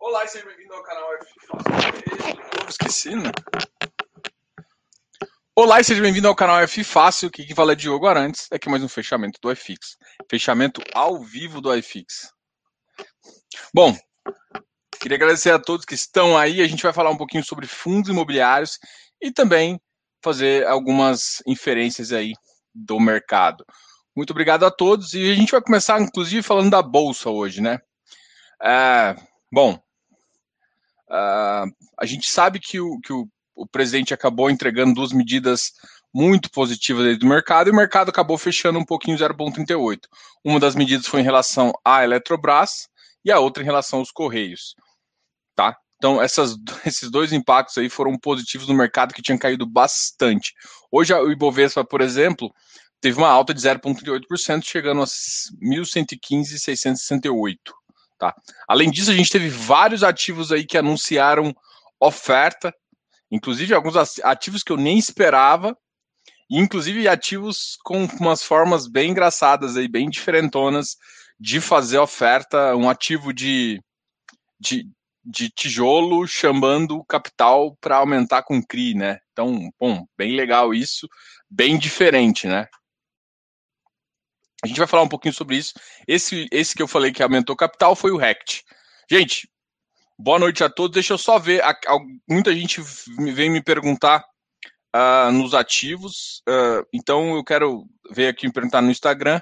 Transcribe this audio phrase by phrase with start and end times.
[0.00, 2.68] Olá e seja bem-vindo ao canal F Fácil.
[2.68, 3.32] Esqueci, né?
[5.56, 8.46] Olá e seja bem-vindo ao canal F Fácil, que fala é Diogo Arantes.
[8.52, 9.96] Aqui mais um fechamento do iFix.
[10.30, 12.32] Fechamento ao vivo do iFix.
[13.74, 13.92] Bom,
[15.00, 16.62] queria agradecer a todos que estão aí.
[16.62, 18.78] A gente vai falar um pouquinho sobre fundos imobiliários
[19.20, 19.80] e também
[20.22, 22.34] fazer algumas inferências aí
[22.72, 23.66] do mercado.
[24.16, 27.80] Muito obrigado a todos e a gente vai começar, inclusive, falando da bolsa hoje, né?
[28.62, 29.16] É,
[29.52, 29.80] bom,
[31.08, 31.66] uh,
[31.98, 35.72] a gente sabe que, o, que o, o, presidente acabou entregando duas medidas
[36.12, 40.00] muito positivas do mercado e o mercado acabou fechando um pouquinho 0,38.
[40.44, 42.88] Uma das medidas foi em relação à Eletrobras
[43.24, 44.74] e a outra em relação aos Correios,
[45.54, 45.76] tá?
[45.96, 50.54] Então, essas, esses dois impactos aí foram positivos no mercado que tinha caído bastante.
[50.90, 52.50] Hoje, o Ibovespa, por exemplo,
[53.00, 57.58] teve uma alta de 0,38%, chegando a 1.115,668.
[58.18, 58.34] Tá?
[58.66, 61.54] Além disso, a gente teve vários ativos aí que anunciaram
[62.00, 62.74] oferta,
[63.30, 63.94] inclusive alguns
[64.24, 65.76] ativos que eu nem esperava,
[66.50, 70.96] inclusive ativos com umas formas bem engraçadas aí, bem diferentonas
[71.38, 73.80] de fazer oferta, um ativo de,
[74.58, 74.88] de,
[75.24, 79.18] de tijolo chamando capital para aumentar com CRI, né?
[79.32, 81.06] Então, bom, bem legal isso,
[81.48, 82.66] bem diferente, né?
[84.62, 85.74] A gente vai falar um pouquinho sobre isso.
[86.06, 88.64] Esse, esse que eu falei que aumentou capital foi o RECT.
[89.08, 89.48] Gente,
[90.18, 90.94] boa noite a todos.
[90.94, 91.62] Deixa eu só ver.
[91.62, 92.80] A, a, muita gente
[93.32, 94.24] vem me perguntar
[94.94, 96.42] uh, nos ativos.
[96.48, 99.40] Uh, então eu quero ver aqui me perguntar no Instagram.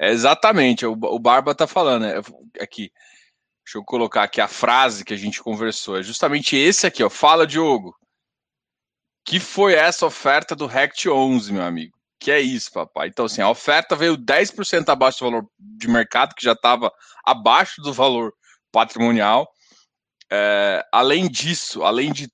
[0.00, 2.18] É exatamente, o, o Barba tá falando é,
[2.62, 2.92] aqui.
[3.64, 5.98] Deixa eu colocar aqui a frase que a gente conversou.
[5.98, 7.10] É justamente esse aqui, ó.
[7.10, 7.98] Fala, Diogo
[9.28, 11.94] que foi essa oferta do Rect 11, meu amigo?
[12.18, 13.08] Que é isso, papai.
[13.08, 16.90] Então, assim, a oferta veio 10% abaixo do valor de mercado, que já estava
[17.22, 18.32] abaixo do valor
[18.72, 19.46] patrimonial.
[20.32, 22.26] É, além disso, além de,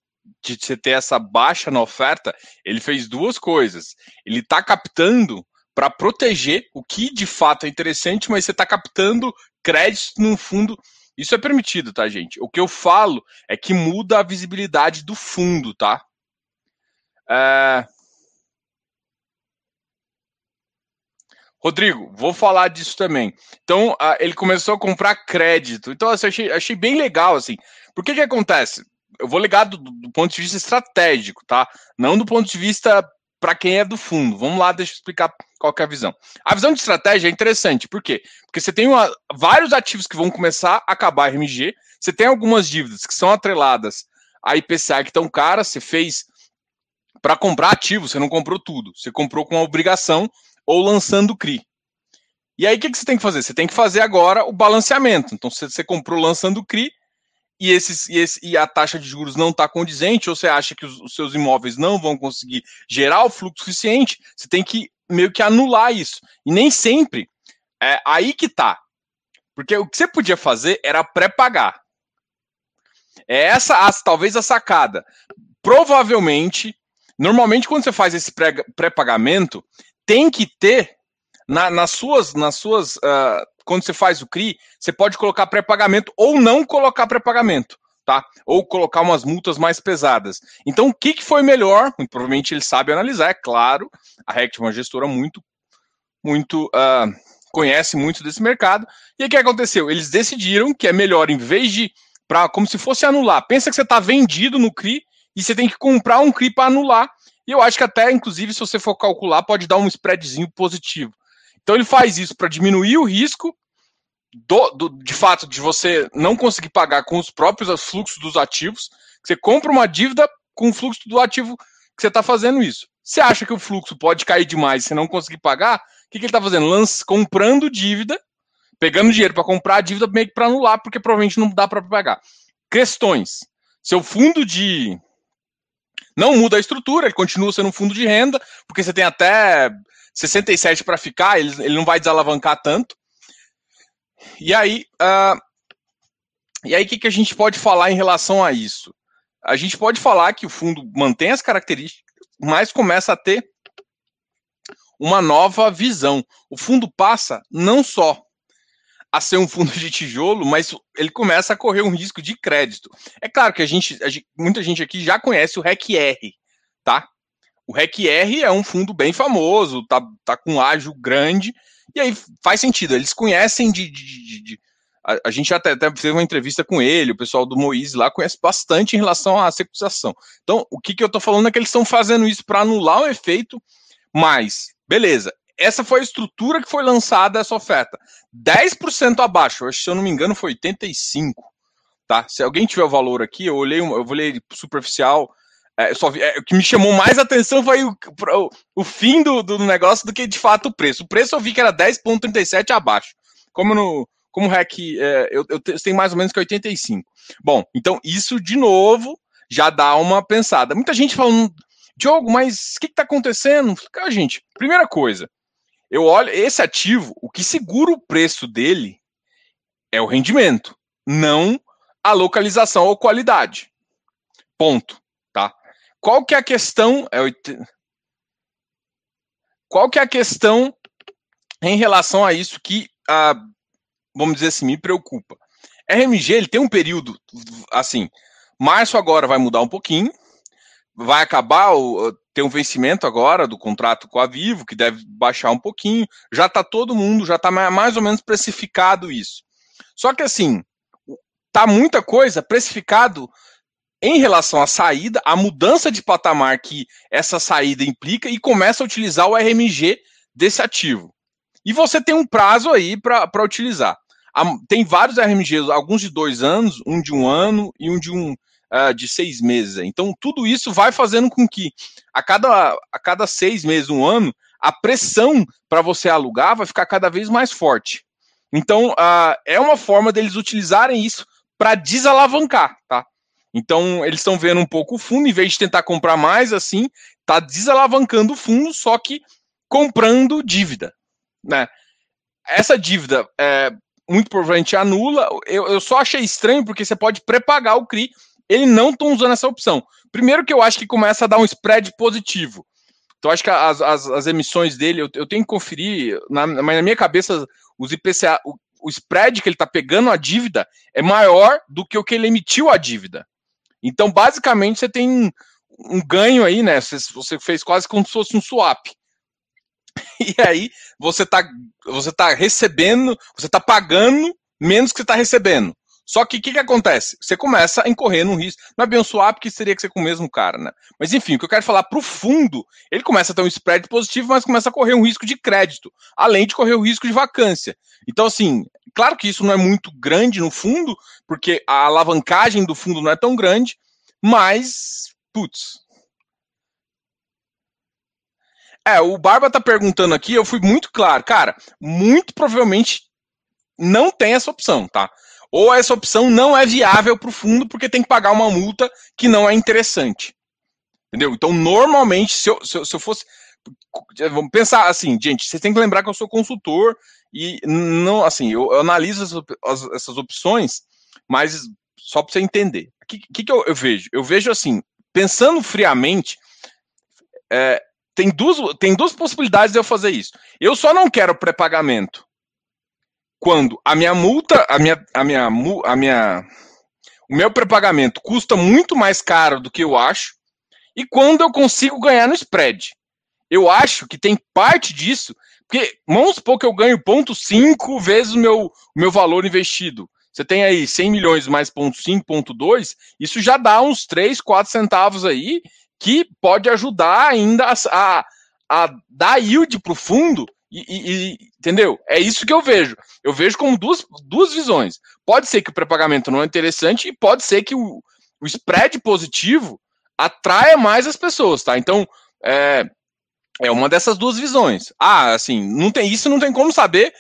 [0.45, 2.33] de você ter essa baixa na oferta,
[2.65, 3.97] ele fez duas coisas.
[4.25, 5.45] Ele está captando
[5.75, 9.35] para proteger o que de fato é interessante, mas você está captando
[9.65, 10.79] crédito no fundo.
[11.19, 12.41] Isso é permitido, tá, gente?
[12.41, 16.01] O que eu falo é que muda a visibilidade do fundo, tá?
[17.29, 17.87] É...
[21.63, 23.35] Rodrigo, vou falar disso também.
[23.63, 25.91] Então, ele começou a comprar crédito.
[25.91, 27.57] Então, assim, achei, achei bem legal, assim.
[27.95, 28.85] Por que acontece?
[29.19, 31.67] Eu vou ligar do, do ponto de vista estratégico, tá?
[31.97, 33.03] Não do ponto de vista
[33.41, 34.37] para quem é do fundo.
[34.37, 36.15] Vamos lá, deixa eu explicar qual é a visão.
[36.45, 38.23] A visão de estratégia é interessante, por quê?
[38.47, 42.69] Porque você tem uma, vários ativos que vão começar a acabar RMG, você tem algumas
[42.69, 44.07] dívidas que são atreladas
[44.45, 46.27] a IPCA que estão caras, você fez
[47.25, 48.93] para comprar ativo, você não comprou tudo.
[48.95, 50.31] Você comprou com a obrigação
[50.67, 51.67] ou lançando CRI.
[52.59, 53.43] E aí, o que, que, você tem que fazer?
[53.43, 55.35] Você tem que fazer agora o balanceamento.
[55.35, 56.93] Então, você, você comprou lançando CRI
[57.59, 60.75] e, esses, e, esse, e a taxa de juros não está condizente, ou você acha
[60.75, 64.91] que os, os, seus imóveis não vão conseguir gerar o fluxo suficiente, você tem que
[65.11, 66.21] meio que anular isso.
[66.45, 67.27] E nem sempre
[67.83, 68.79] é aí que tá.
[69.55, 71.81] Porque o que você podia fazer era pré-pagar.
[73.27, 75.03] É essa, as, talvez, a sacada.
[75.63, 76.77] Provavelmente,
[77.19, 78.33] Normalmente, quando você faz esse
[78.75, 79.65] pré-pagamento,
[80.05, 80.97] tem que ter
[81.49, 86.13] na, nas suas, nas suas, uh, quando você faz o CRI, você pode colocar pré-pagamento
[86.17, 88.25] ou não colocar pré-pagamento, tá?
[88.47, 90.41] Ou colocar umas multas mais pesadas.
[90.67, 91.93] Então, o que, que foi melhor?
[92.11, 93.91] Provavelmente ele sabe analisar, é claro.
[94.27, 95.43] A Rect é uma gestora muito,
[96.23, 97.15] muito uh,
[97.53, 98.87] conhece muito desse mercado.
[99.19, 99.91] E o que aconteceu?
[99.91, 101.93] Eles decidiram que é melhor, em vez de,
[102.27, 105.03] pra, como se fosse anular, pensa que você está vendido no CRI
[105.35, 107.11] e você tem que comprar um CRI para anular.
[107.47, 111.13] E eu acho que até, inclusive, se você for calcular, pode dar um spreadzinho positivo.
[111.63, 113.57] Então ele faz isso para diminuir o risco
[114.49, 118.91] do, do, de fato de você não conseguir pagar com os próprios fluxos dos ativos.
[119.25, 122.87] Você compra uma dívida com o fluxo do ativo que você está fazendo isso.
[123.03, 125.77] Você acha que o fluxo pode cair demais e você não conseguir pagar?
[125.77, 125.81] O
[126.11, 126.67] que, que ele está fazendo?
[126.67, 128.19] Lance, comprando dívida,
[128.79, 131.83] pegando dinheiro para comprar a dívida meio que para anular, porque provavelmente não dá para
[131.83, 132.21] pagar.
[132.71, 133.41] Questões.
[133.83, 134.99] Seu fundo de
[136.17, 139.71] não muda a estrutura, ele continua sendo um fundo de renda, porque você tem até
[140.15, 142.97] 67 para ficar, ele, ele não vai desalavancar tanto.
[144.41, 145.39] E aí, uh,
[146.65, 148.95] e aí o que, que a gente pode falar em relação a isso?
[149.45, 152.05] A gente pode falar que o fundo mantém as características,
[152.41, 153.47] mas começa a ter
[154.99, 156.25] uma nova visão.
[156.49, 158.24] O fundo passa não só
[159.15, 162.91] a ser um fundo de tijolo, mas ele começa a correr um risco de crédito.
[163.23, 166.35] É claro que a gente, a gente muita gente aqui já conhece o REC-R,
[166.83, 167.07] tá?
[167.65, 171.55] O REC-R é um fundo bem famoso, tá, tá com ágio grande,
[171.95, 174.61] e aí faz sentido, eles conhecem de, de, de, de
[175.07, 178.11] a, a gente até, até fez uma entrevista com ele, o pessoal do Moise lá
[178.11, 180.13] conhece bastante em relação à securização.
[180.43, 183.03] Então, o que, que eu estou falando é que eles estão fazendo isso para anular
[183.03, 183.63] o efeito,
[184.13, 187.99] mas, beleza, essa foi a estrutura que foi lançada essa oferta.
[188.35, 191.33] 10% abaixo, se eu não me engano, foi 85%.
[192.07, 192.27] Tá?
[192.29, 195.33] Se alguém tiver o valor aqui, eu olhei, eu olhei superficial.
[195.77, 199.23] É, só vi, é, o que me chamou mais atenção foi o, o, o fim
[199.23, 201.03] do, do, negócio do que de fato o preço.
[201.05, 203.15] O preço eu vi que era 10,37 abaixo.
[203.53, 207.09] Como no, como REC é, eu, eu tenho mais ou menos que 85.
[207.43, 209.19] Bom, então isso de novo
[209.51, 210.75] já dá uma pensada.
[210.75, 211.53] Muita gente falando,
[211.97, 213.75] Diogo, mas o que está acontecendo?
[213.93, 215.29] Cara, gente, primeira coisa,
[215.91, 219.01] eu olho esse ativo, o que segura o preço dele
[219.93, 220.77] é o rendimento,
[221.07, 221.61] não
[222.03, 223.73] a localização ou qualidade.
[224.59, 225.01] Ponto,
[225.33, 225.55] tá?
[226.01, 227.07] Qual que é a questão?
[227.13, 227.19] É
[229.69, 230.77] Qual que é a questão
[231.63, 232.89] em relação a isso que,
[234.15, 235.37] vamos dizer assim, me preocupa?
[235.89, 237.19] RMG ele tem um período
[237.73, 238.09] assim,
[238.59, 240.13] março agora vai mudar um pouquinho,
[240.95, 245.53] vai acabar o ter um vencimento agora do contrato com a Vivo, que deve baixar
[245.53, 246.07] um pouquinho.
[246.33, 249.43] Já está todo mundo, já está mais ou menos precificado isso.
[249.95, 250.63] Só que assim,
[251.53, 253.31] tá muita coisa precificado
[254.03, 258.87] em relação à saída, a mudança de patamar que essa saída implica e começa a
[258.87, 259.99] utilizar o RMG
[260.35, 261.15] desse ativo.
[261.65, 263.97] E você tem um prazo aí para utilizar.
[264.69, 268.35] Tem vários RMGs, alguns de dois anos, um de um ano e um de um
[268.73, 269.79] uh, de seis meses.
[269.79, 271.73] Então, tudo isso vai fazendo com que
[272.13, 276.87] a cada, a cada seis meses, um ano, a pressão para você alugar vai ficar
[276.87, 278.05] cada vez mais forte.
[278.53, 281.27] Então, uh, é uma forma deles utilizarem isso
[281.59, 283.05] para desalavancar, tá?
[283.53, 286.89] Então, eles estão vendo um pouco o fundo, em vez de tentar comprar mais, assim,
[287.25, 289.21] tá desalavancando o fundo, só que
[289.69, 290.93] comprando dívida,
[291.43, 291.69] né?
[292.47, 293.73] Essa dívida, é,
[294.09, 295.29] muito provavelmente anula.
[295.47, 298.11] Eu, eu só achei estranho porque você pode pré-pagar o CRI.
[298.49, 299.83] Ele não está usando essa opção.
[300.13, 302.67] Primeiro que eu acho que começa a dar um spread positivo.
[303.19, 306.77] Então, acho que as, as, as emissões dele, eu, eu, tenho que conferir, na, mas
[306.77, 307.47] na minha cabeça,
[307.79, 311.97] os IPCA, o, o spread que ele está pegando a dívida é maior do que
[311.97, 313.27] o que ele emitiu a dívida.
[313.83, 315.31] Então, basicamente, você tem um,
[315.79, 316.81] um ganho aí, né?
[316.81, 318.87] Você, você, fez quase como se fosse um swap.
[320.21, 321.43] E aí, você está
[321.85, 325.75] você tá recebendo, você está pagando menos que você está recebendo.
[326.07, 327.17] Só que o que, que acontece?
[327.21, 328.63] Você começa a incorrer num risco.
[328.77, 330.71] Não é bem um swap que seria que ser com o mesmo cara, né?
[330.99, 333.47] Mas enfim, o que eu quero falar para o fundo, ele começa a ter um
[333.47, 337.07] spread positivo, mas começa a correr um risco de crédito, além de correr o risco
[337.07, 337.77] de vacância.
[338.07, 338.65] Então, assim,
[338.95, 340.95] claro que isso não é muito grande no fundo,
[341.27, 343.79] porque a alavancagem do fundo não é tão grande,
[344.23, 345.85] mas, putz.
[348.87, 351.25] É, o Barba tá perguntando aqui, eu fui muito claro.
[351.25, 353.05] Cara, muito provavelmente
[353.79, 355.11] não tem essa opção, tá?
[355.57, 358.91] Ou essa opção não é viável para o fundo porque tem que pagar uma multa
[359.17, 360.35] que não é interessante.
[361.07, 361.33] Entendeu?
[361.33, 363.25] Então, normalmente, se eu, se eu, se eu fosse.
[364.33, 366.99] Vamos pensar assim, gente, vocês têm que lembrar que eu sou consultor
[367.33, 370.83] e não, assim, eu, eu analiso as, essas opções,
[371.31, 371.61] mas
[371.97, 372.91] só para você entender.
[373.05, 374.09] O que, que, que eu, eu, vejo?
[374.13, 376.37] Eu vejo assim, pensando friamente,
[377.49, 377.81] é,
[378.13, 380.33] tem, duas, tem duas possibilidades de eu fazer isso.
[380.61, 382.27] Eu só não quero pré-pagamento
[383.45, 385.47] quando a minha multa, a minha, a minha,
[385.85, 386.47] a minha,
[387.31, 390.35] o meu pré-pagamento custa muito mais caro do que eu acho,
[390.97, 392.95] e quando eu consigo ganhar no spread.
[393.51, 395.37] Eu acho que tem parte disso,
[395.69, 400.09] porque vamos supor que eu ganho 0,5 vezes o meu, o meu valor investido.
[400.33, 405.23] Você tem aí 100 milhões mais 0,5, 0,2, isso já dá uns 3, 4 centavos
[405.27, 405.61] aí,
[406.01, 408.25] que pode ajudar ainda a, a,
[408.71, 411.99] a dar yield para o fundo e, e, entendeu?
[412.09, 412.97] É isso que eu vejo.
[413.23, 414.99] Eu vejo como duas, duas visões.
[415.25, 418.03] Pode ser que o pré-pagamento não é interessante e pode ser que o,
[418.41, 419.81] o spread positivo
[420.19, 421.79] atraia mais as pessoas, tá?
[421.79, 422.07] Então,
[422.45, 422.85] é,
[423.63, 424.93] é uma dessas duas visões.
[424.99, 427.13] Ah, assim, não tem isso, não tem como saber.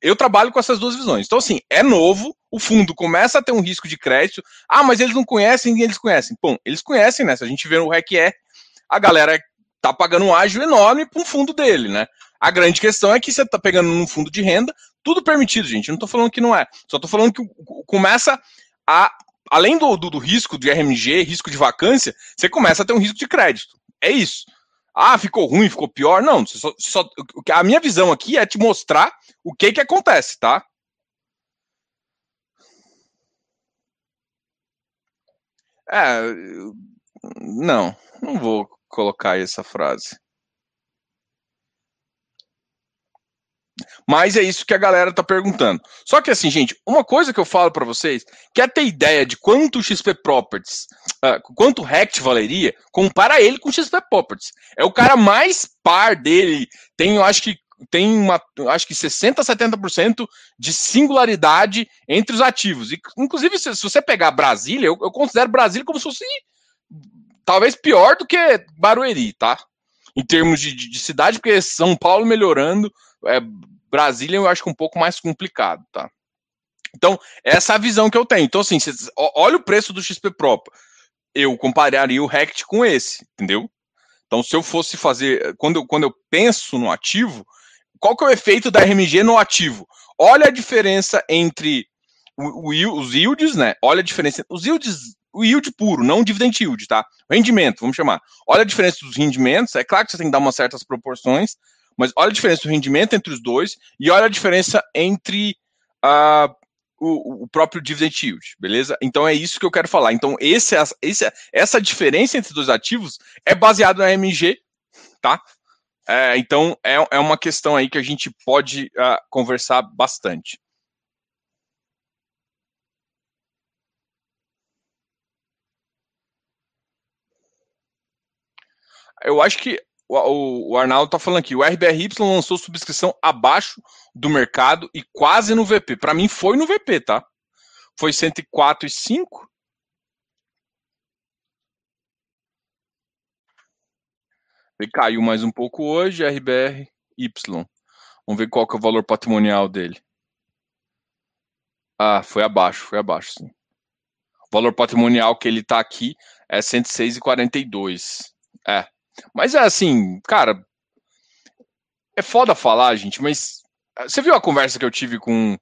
[0.00, 1.26] Eu trabalho com essas duas visões.
[1.26, 4.42] Então, assim, é novo, o fundo começa a ter um risco de crédito.
[4.68, 6.36] Ah, mas eles não conhecem, eles conhecem.
[6.42, 7.36] Bom, eles conhecem, né?
[7.36, 8.34] Se a gente vê no REC,
[8.88, 9.38] a galera
[9.80, 12.06] tá pagando um ágio enorme para um fundo dele, né?
[12.44, 15.88] A grande questão é que você está pegando num fundo de renda, tudo permitido, gente.
[15.88, 16.66] não estou falando que não é.
[16.86, 17.42] Só estou falando que
[17.86, 18.38] começa
[18.86, 19.10] a.
[19.50, 22.98] Além do, do, do, risco de RMG, risco de vacância, você começa a ter um
[22.98, 23.80] risco de crédito.
[23.98, 24.44] É isso.
[24.94, 26.22] Ah, ficou ruim, ficou pior.
[26.22, 27.08] Não, só, só,
[27.50, 29.10] a minha visão aqui é te mostrar
[29.42, 30.62] o que que acontece, tá?
[35.90, 36.20] É,
[37.40, 40.22] não, não vou colocar essa frase.
[44.08, 45.80] Mas é isso que a galera tá perguntando.
[46.06, 49.36] Só que assim, gente, uma coisa que eu falo para vocês, quer ter ideia de
[49.36, 50.86] quanto XP Properties,
[51.24, 54.52] uh, quanto Rect valeria, compara ele com XP Properties.
[54.76, 57.58] É o cara mais par dele, tem, eu acho que
[57.90, 58.40] tem uma,
[58.70, 60.26] acho que 60 70%
[60.58, 62.92] de singularidade entre os ativos.
[62.92, 66.24] E, inclusive, se, se você pegar Brasília, eu, eu considero Brasília como se fosse
[67.44, 68.36] talvez pior do que
[68.78, 69.58] Barueri, tá?
[70.16, 72.90] Em termos de, de cidade, porque São Paulo melhorando,
[73.26, 73.40] é,
[73.90, 76.10] Brasília eu acho que um pouco mais complicado, tá?
[76.94, 78.44] Então, essa é a visão que eu tenho.
[78.44, 80.66] Então, assim, cês, olha o preço do XP Prop.
[81.34, 83.68] Eu compararia o Rect com esse, entendeu?
[84.26, 85.54] Então, se eu fosse fazer.
[85.56, 87.44] Quando eu, quando eu penso no ativo,
[87.98, 89.86] qual que é o efeito da RMG no ativo?
[90.18, 91.86] Olha a diferença entre
[92.36, 93.74] o, o, os yields, né?
[93.82, 94.44] Olha a diferença.
[94.48, 97.04] Os yields, o yield puro, não o dividend yield, tá?
[97.30, 98.20] Rendimento, vamos chamar.
[98.46, 99.74] Olha a diferença dos rendimentos.
[99.74, 101.56] É claro que você tem que dar umas certas proporções,
[101.96, 105.56] mas olha a diferença do rendimento entre os dois e olha a diferença entre
[106.04, 106.52] uh,
[106.98, 108.96] o, o, próprio dividend yield, beleza?
[109.02, 110.12] Então é isso que eu quero falar.
[110.12, 114.58] Então esse, esse, essa diferença entre os dois ativos é baseado na MG,
[115.20, 115.40] tá?
[116.06, 120.58] É, então é, é uma questão aí que a gente pode uh, conversar bastante.
[129.22, 133.82] Eu acho que o, o Arnaldo tá falando aqui, o RBRY lançou subscrição abaixo
[134.14, 135.96] do mercado e quase no VP.
[135.96, 137.26] Para mim foi no VP, tá?
[137.98, 139.46] Foi 104,5.
[144.78, 146.88] Ele caiu mais um pouco hoje, RBRY.
[148.26, 150.02] Vamos ver qual que é o valor patrimonial dele.
[151.98, 153.46] Ah, foi abaixo, foi abaixo, sim.
[153.46, 156.16] O valor patrimonial que ele tá aqui
[156.48, 158.32] é 106,42.
[158.66, 158.93] É.
[159.34, 160.64] Mas é assim, cara,
[162.16, 163.62] é foda falar, gente, mas
[163.96, 165.56] ah, você viu a conversa que eu tive com,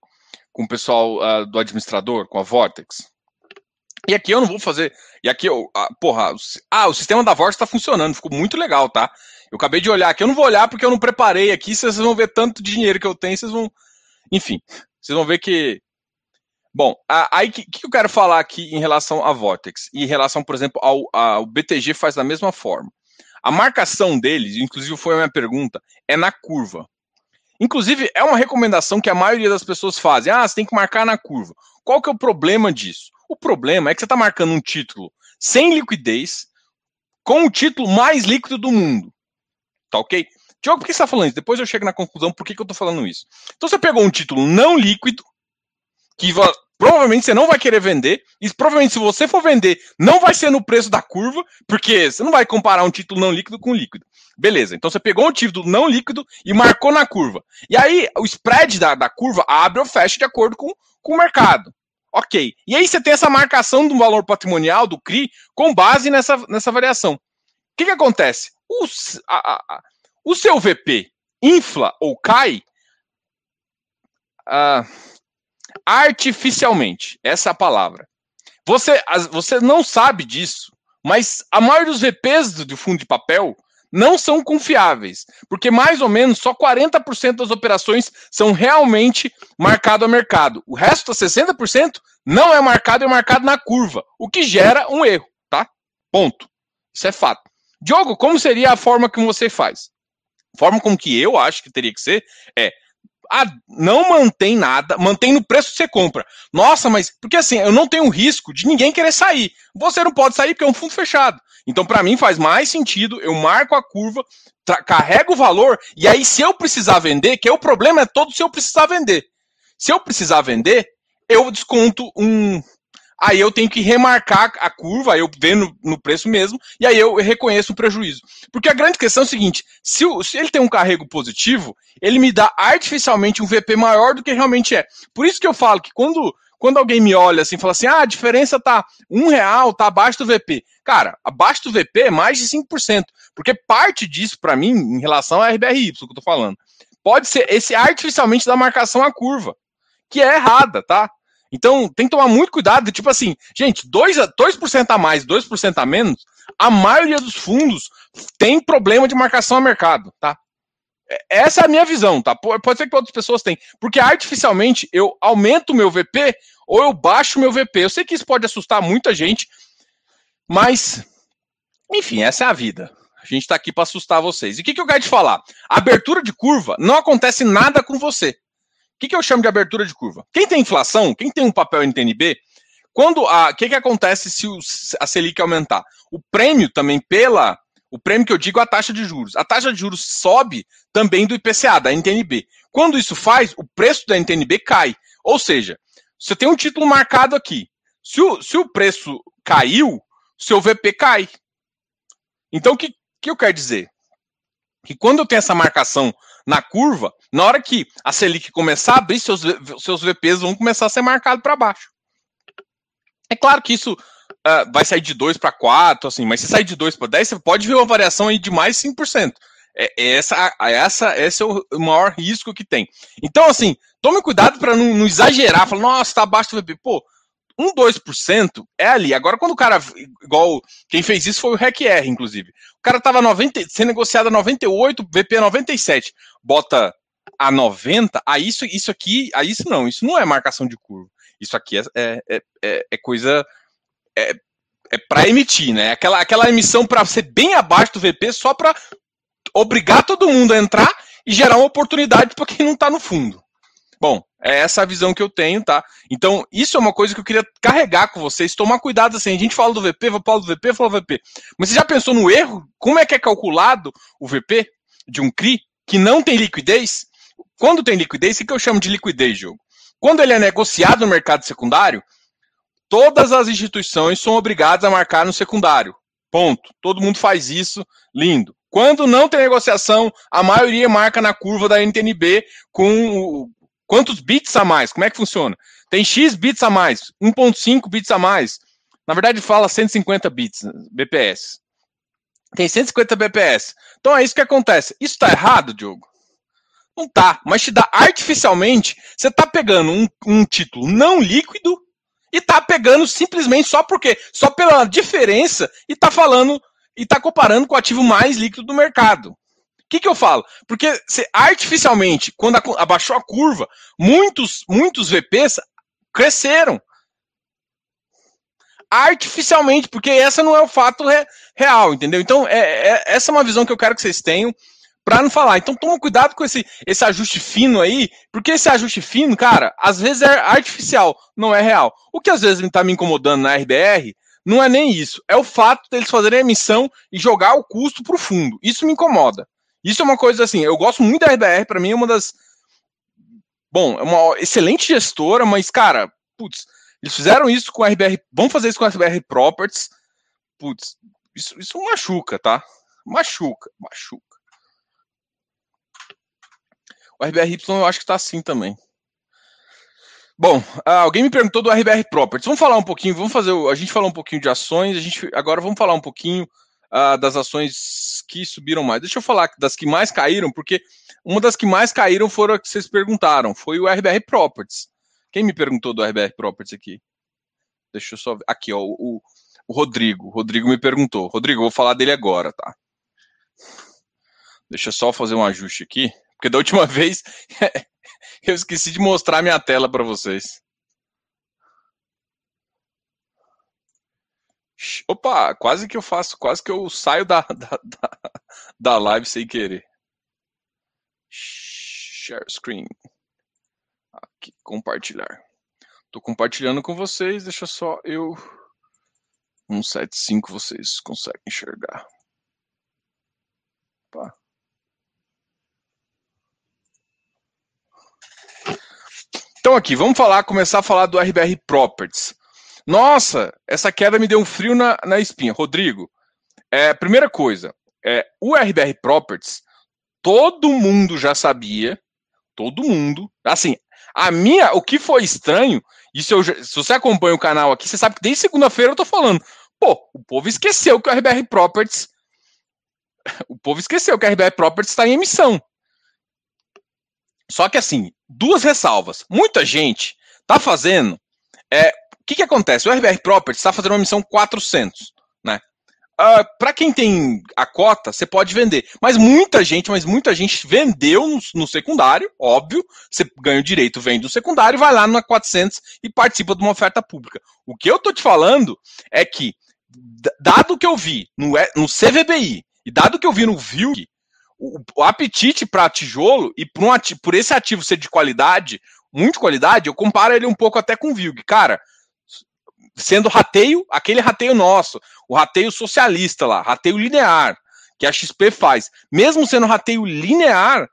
[0.52, 3.11] com o pessoal uh, do administrador, com a Vortex?
[4.09, 4.92] E aqui eu não vou fazer.
[5.23, 5.64] E aqui eu.
[5.64, 6.32] Uh, porra,
[6.71, 9.11] ah, o sistema da Vortex está funcionando, ficou muito legal, tá?
[9.50, 11.97] Eu acabei de olhar aqui, eu não vou olhar porque eu não preparei aqui, vocês
[11.97, 13.71] vão ver tanto dinheiro que eu tenho, vocês vão.
[14.32, 14.59] Enfim,
[15.00, 15.80] vocês vão ver que.
[16.75, 16.94] Bom,
[17.30, 19.90] aí o que, que eu quero falar aqui em relação à Vortex?
[19.92, 22.90] E em relação, por exemplo, ao, ao BTG faz da mesma forma.
[23.42, 26.88] A marcação deles, inclusive foi a minha pergunta, é na curva.
[27.61, 30.32] Inclusive, é uma recomendação que a maioria das pessoas fazem.
[30.32, 31.54] Ah, você tem que marcar na curva.
[31.84, 33.11] Qual que é o problema disso?
[33.28, 36.46] O problema é que você está marcando um título sem liquidez,
[37.25, 39.12] com o título mais líquido do mundo.
[39.90, 40.26] Tá ok?
[40.62, 41.34] Diogo, por que você está falando isso?
[41.34, 43.26] Depois eu chego na conclusão por que, que eu estou falando isso.
[43.56, 45.25] Então você pegou um título não líquido,
[46.16, 46.32] que
[46.83, 50.51] provavelmente você não vai querer vender, e provavelmente se você for vender, não vai ser
[50.51, 54.05] no preço da curva, porque você não vai comparar um título não líquido com líquido.
[54.37, 57.41] Beleza, então você pegou um título não líquido e marcou na curva.
[57.71, 61.19] E aí o spread da, da curva abre ou fecha de acordo com, com o
[61.19, 61.73] mercado.
[62.12, 62.53] Ok.
[62.67, 66.73] E aí você tem essa marcação do valor patrimonial do CRI com base nessa, nessa
[66.73, 67.15] variação.
[67.15, 67.21] O
[67.77, 68.51] que, que acontece?
[68.69, 68.87] O,
[69.29, 69.83] a, a,
[70.25, 72.61] o seu VP infla ou cai.
[74.49, 75.12] Uh,
[75.87, 77.19] artificialmente.
[77.23, 78.07] Essa é a palavra.
[78.67, 80.73] Você, você não sabe disso,
[81.05, 83.57] mas a maioria dos VPs do, do fundo de papel
[83.93, 90.09] não são confiáveis, porque mais ou menos só 40% das operações são realmente marcado a
[90.09, 90.62] mercado.
[90.67, 95.27] O resto, 60%, não é marcado, é marcado na curva, o que gera um erro,
[95.51, 95.69] tá?
[96.11, 96.49] Ponto.
[96.95, 97.43] Isso é fato.
[97.83, 99.91] Diogo, como seria a forma que você faz?
[100.55, 102.25] A forma como que eu acho que teria que ser
[102.57, 102.71] é
[103.31, 106.25] ah, não mantém nada, mantém no preço que você compra.
[106.52, 109.52] Nossa, mas porque assim, eu não tenho risco de ninguém querer sair.
[109.75, 111.38] Você não pode sair porque é um fundo fechado.
[111.67, 113.21] Então, para mim, faz mais sentido.
[113.21, 114.23] Eu marco a curva,
[114.87, 118.33] carrego o valor, e aí, se eu precisar vender, que é o problema é todo
[118.33, 119.25] se eu precisar vender.
[119.79, 120.87] Se eu precisar vender,
[121.29, 122.62] eu desconto um,
[123.23, 127.14] aí eu tenho que remarcar a curva, eu vendo no preço mesmo, e aí eu
[127.14, 128.21] reconheço o prejuízo.
[128.50, 131.76] Porque a grande questão é o seguinte: se, o, se ele tem um carrego positivo,
[132.00, 134.85] ele me dá artificialmente um VP maior do que realmente é.
[135.14, 138.00] Por isso que eu falo que quando, quando alguém me olha assim fala assim: ah,
[138.00, 140.64] a diferença tá um real, tá abaixo do VP.
[140.85, 143.05] Cara, abaixo do VP é mais de 5%.
[143.35, 146.57] Porque parte disso, para mim, em relação à RBRY, que eu tô falando,
[147.05, 149.55] pode ser esse artificialmente da marcação à curva,
[150.11, 151.09] que é errada, tá?
[151.52, 152.90] Então, tem que tomar muito cuidado.
[152.90, 156.25] Tipo assim, gente, 2%, a, 2 a mais, 2% a menos,
[156.59, 157.90] a maioria dos fundos
[158.38, 160.37] tem problema de marcação a mercado, tá?
[161.11, 162.35] É, essa é a minha visão, tá?
[162.35, 163.59] Pode ser que outras pessoas tenham.
[163.78, 166.35] Porque artificialmente eu aumento o meu VP
[166.66, 167.80] ou eu baixo o meu VP.
[167.80, 169.47] Eu sei que isso pode assustar muita gente,
[170.49, 171.04] mas,
[171.92, 172.90] enfim, essa é a vida.
[173.23, 174.59] A gente está aqui para assustar vocês.
[174.59, 175.40] E o que, que eu quero te falar?
[175.68, 178.37] A abertura de curva não acontece nada com você.
[179.02, 180.25] O que, que eu chamo de abertura de curva?
[180.32, 182.38] Quem tem inflação, quem tem um papel NTNB,
[182.92, 184.56] quando a, o que, que acontece se o,
[185.00, 185.82] a Selic aumentar?
[186.12, 187.59] O prêmio também pela,
[187.90, 189.35] o prêmio que eu digo é a taxa de juros.
[189.35, 192.47] A taxa de juros sobe também do IPCA, da NTNB.
[192.71, 194.94] Quando isso faz, o preço da NTNB cai.
[195.25, 195.76] Ou seja,
[196.16, 197.66] você tem um título marcado aqui.
[198.04, 200.00] Se o, se o preço caiu,
[200.38, 201.28] seu VP cai.
[202.52, 203.88] Então, o que, que eu quero dizer?
[204.87, 206.14] Que quando eu tenho essa marcação
[206.46, 209.42] na curva, na hora que a Selic começar a abrir, seus,
[209.78, 211.90] seus VPs vão começar a ser marcados para baixo.
[213.30, 216.64] É claro que isso uh, vai sair de 2 para 4, assim, mas se sair
[216.64, 219.32] de 2 para 10, você pode ver uma variação aí de mais 5%.
[219.76, 222.87] É, é essa, essa, esse é o maior risco que tem.
[223.22, 226.76] Então, assim, tome cuidado para não, não, exagerar, falar, nossa, tá abaixo do VP.
[226.82, 227.02] Pô,
[227.59, 229.14] um 2% é ali.
[229.14, 229.80] Agora, quando o cara,
[230.23, 232.50] igual quem fez isso foi o REC-R, inclusive.
[232.50, 236.94] O cara tava 90, sendo negociado a 98, VP a 97, bota
[237.38, 241.11] a 90, aí isso, isso aqui, aí isso não, isso não é marcação de curva.
[241.40, 241.82] Isso aqui é,
[242.28, 243.44] é, é, é coisa.
[244.16, 244.35] É,
[244.92, 245.92] é para emitir, né?
[245.92, 248.75] Aquela, aquela emissão para ser bem abaixo do VP só para
[249.54, 250.90] obrigar todo mundo a entrar
[251.26, 253.42] e gerar uma oportunidade para quem não está no fundo.
[254.00, 255.84] Bom, é essa a visão que eu tenho, tá?
[256.11, 258.54] Então, isso é uma coisa que eu queria carregar com vocês.
[258.56, 259.34] Tomar cuidado assim.
[259.34, 261.20] A gente fala do VP, fala do VP, fala do VP.
[261.56, 262.64] Mas você já pensou no erro?
[262.78, 264.68] Como é que é calculado o VP
[265.08, 267.06] de um CRI que não tem liquidez?
[267.58, 269.58] Quando tem liquidez, o que eu chamo de liquidez, jogo?
[270.00, 272.02] Quando ele é negociado no mercado secundário,
[272.88, 275.94] todas as instituições são obrigadas a marcar no secundário.
[276.32, 276.75] Ponto.
[276.80, 278.56] Todo mundo faz isso, lindo.
[278.68, 283.49] Quando não tem negociação, a maioria marca na curva da NTNB com
[283.92, 284.90] quantos bits a mais.
[284.90, 285.54] Como é que funciona?
[285.90, 288.58] Tem X bits a mais, 1.5 bits a mais.
[289.06, 291.58] Na verdade, fala 150 bits, BPS.
[292.56, 293.75] Tem 150 BPS.
[294.00, 294.96] Então é isso que acontece.
[294.99, 296.08] Isso está errado, Diogo?
[296.96, 298.96] Não tá, mas te dá artificialmente.
[299.14, 301.78] Você tá pegando um, um título não líquido
[302.32, 306.59] e tá pegando simplesmente só porque, só pela diferença e tá falando
[306.96, 309.37] e tá comparando com o ativo mais líquido do mercado.
[309.92, 310.42] Que, que eu falo?
[310.66, 315.61] Porque você artificialmente, quando abaixou a curva, muitos, muitos VPs
[316.14, 316.81] cresceram.
[318.90, 322.22] Artificialmente, porque essa não é o fato re, real, entendeu?
[322.22, 324.55] Então, é, é, essa é uma visão que eu quero que vocês tenham
[325.05, 325.59] para não falar.
[325.59, 330.00] Então toma cuidado com esse, esse ajuste fino aí, porque esse ajuste fino, cara, às
[330.00, 331.92] vezes é artificial, não é real.
[332.11, 335.44] O que às vezes está me incomodando na RBR não é nem isso, é o
[335.44, 338.59] fato deles fazerem a emissão e jogar o custo para o fundo.
[338.62, 339.46] Isso me incomoda.
[339.83, 342.33] Isso é uma coisa assim, eu gosto muito da RBR, para mim é uma das.
[343.71, 346.66] Bom, é uma excelente gestora, mas, cara, putz,
[347.03, 349.88] eles fizeram isso com a RBR, vão fazer isso com a RBR Properties.
[350.59, 350.97] Putz,
[351.35, 352.62] isso, isso machuca, tá?
[353.05, 354.33] Machuca, machuca.
[357.18, 358.77] O RBRY eu acho que está assim também.
[360.37, 362.45] Bom, ah, alguém me perguntou do RBR Properties.
[362.45, 363.53] Vamos falar um pouquinho, vamos fazer.
[363.71, 366.49] A gente falou um pouquinho de ações, a gente agora vamos falar um pouquinho
[366.92, 369.00] uh, das ações que subiram mais.
[369.00, 370.83] Deixa eu falar das que mais caíram, porque
[371.24, 374.88] uma das que mais caíram foram a que vocês perguntaram, foi o RBR Properties.
[375.33, 377.00] Quem me perguntou do RBR Properties aqui?
[377.92, 378.44] Deixa eu só ver.
[378.46, 379.22] Aqui, ó, o,
[379.66, 380.26] o Rodrigo.
[380.26, 381.28] O Rodrigo me perguntou.
[381.28, 382.74] Rodrigo, eu vou falar dele agora, tá?
[384.70, 386.11] Deixa eu só fazer um ajuste aqui.
[386.37, 387.22] Porque da última vez
[388.42, 390.62] eu esqueci de mostrar minha tela para vocês.
[395.09, 398.18] Opa, quase que eu faço, quase que eu saio da, da, da,
[398.79, 399.85] da live sem querer.
[401.31, 402.87] Share screen.
[404.12, 405.42] Aqui, compartilhar.
[406.11, 408.35] Tô compartilhando com vocês, deixa só eu
[409.71, 412.07] 175 vocês conseguem enxergar.
[414.12, 414.37] Opa.
[419.61, 422.35] Então aqui, vamos falar, começar a falar do RBR Properties.
[422.87, 425.53] Nossa, essa queda me deu um frio na, na espinha.
[425.53, 426.11] Rodrigo,
[426.71, 429.62] é, primeira coisa, é, o RBR Properties,
[430.21, 432.01] todo mundo já sabia,
[432.55, 433.77] todo mundo, assim,
[434.14, 435.83] a minha, o que foi estranho,
[436.14, 439.05] isso eu, se você acompanha o canal aqui, você sabe que desde segunda-feira eu tô
[439.05, 439.42] falando,
[439.79, 442.09] pô, o povo esqueceu que o RBR Properties,
[443.49, 445.61] o povo esqueceu que o RBR Properties está em emissão.
[447.51, 449.25] Só que assim, duas ressalvas.
[449.29, 450.16] Muita gente
[450.47, 451.21] tá fazendo.
[451.71, 451.92] É,
[452.26, 452.88] que, que acontece?
[452.88, 455.12] O RBR Properties está fazendo uma missão 400,
[455.44, 455.56] né?
[456.20, 458.87] Uh, ah, para quem tem a cota, você pode vender.
[459.00, 462.85] Mas muita gente, mas muita gente vendeu no, no, secundário, óbvio.
[463.11, 466.72] Você ganha o direito, vende no secundário, vai lá na 400 e participa de uma
[466.72, 467.40] oferta pública.
[467.66, 468.78] O que eu tô te falando
[469.11, 469.54] é que,
[470.38, 474.06] dado que eu vi no, no CVBI E dado que eu vi no VILG,
[474.58, 478.80] o, o apetite para tijolo e por, um ativo, por esse ativo ser de qualidade,
[479.12, 481.42] muito qualidade, eu comparo ele um pouco até com o VILG.
[481.44, 481.80] Cara,
[482.96, 487.57] sendo rateio, aquele rateio nosso, o rateio socialista lá, rateio linear,
[487.98, 488.90] que a XP faz.
[489.11, 490.88] Mesmo sendo rateio linear,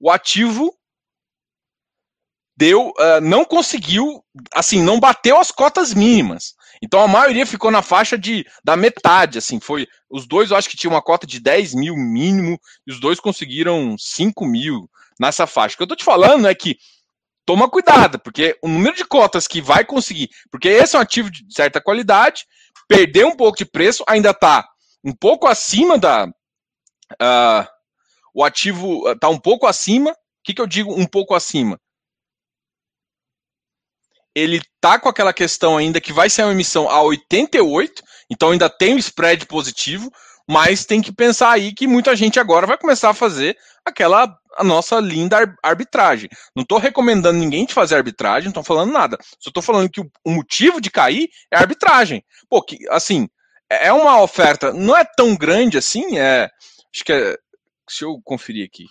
[0.00, 0.74] o ativo
[2.56, 6.54] deu, uh, não conseguiu, assim, não bateu as cotas mínimas.
[6.82, 9.86] Então a maioria ficou na faixa de da metade, assim, foi.
[10.10, 13.20] Os dois eu acho que tinham uma cota de 10 mil mínimo, e os dois
[13.20, 14.88] conseguiram 5 mil
[15.18, 15.74] nessa faixa.
[15.74, 16.76] O que eu tô te falando é que
[17.44, 21.30] toma cuidado, porque o número de cotas que vai conseguir, porque esse é um ativo
[21.30, 22.44] de certa qualidade,
[22.88, 24.66] perdeu um pouco de preço, ainda tá
[25.04, 26.26] um pouco acima da.
[27.14, 27.66] Uh,
[28.34, 30.10] o ativo está um pouco acima.
[30.10, 31.78] O que, que eu digo um pouco acima?
[34.34, 38.68] ele tá com aquela questão ainda que vai ser uma emissão a 88, então ainda
[38.68, 40.10] tem o spread positivo,
[40.48, 44.64] mas tem que pensar aí que muita gente agora vai começar a fazer aquela a
[44.64, 46.28] nossa linda arbitragem.
[46.54, 49.18] Não estou recomendando ninguém de fazer arbitragem, não estou falando nada.
[49.38, 52.24] Só estou falando que o, motivo de cair é arbitragem.
[52.48, 53.28] Pô, que, assim,
[53.70, 56.48] é, é uma oferta, não é tão grande assim, é.
[56.94, 57.36] Acho que é.
[57.88, 58.86] Deixa eu conferir aqui.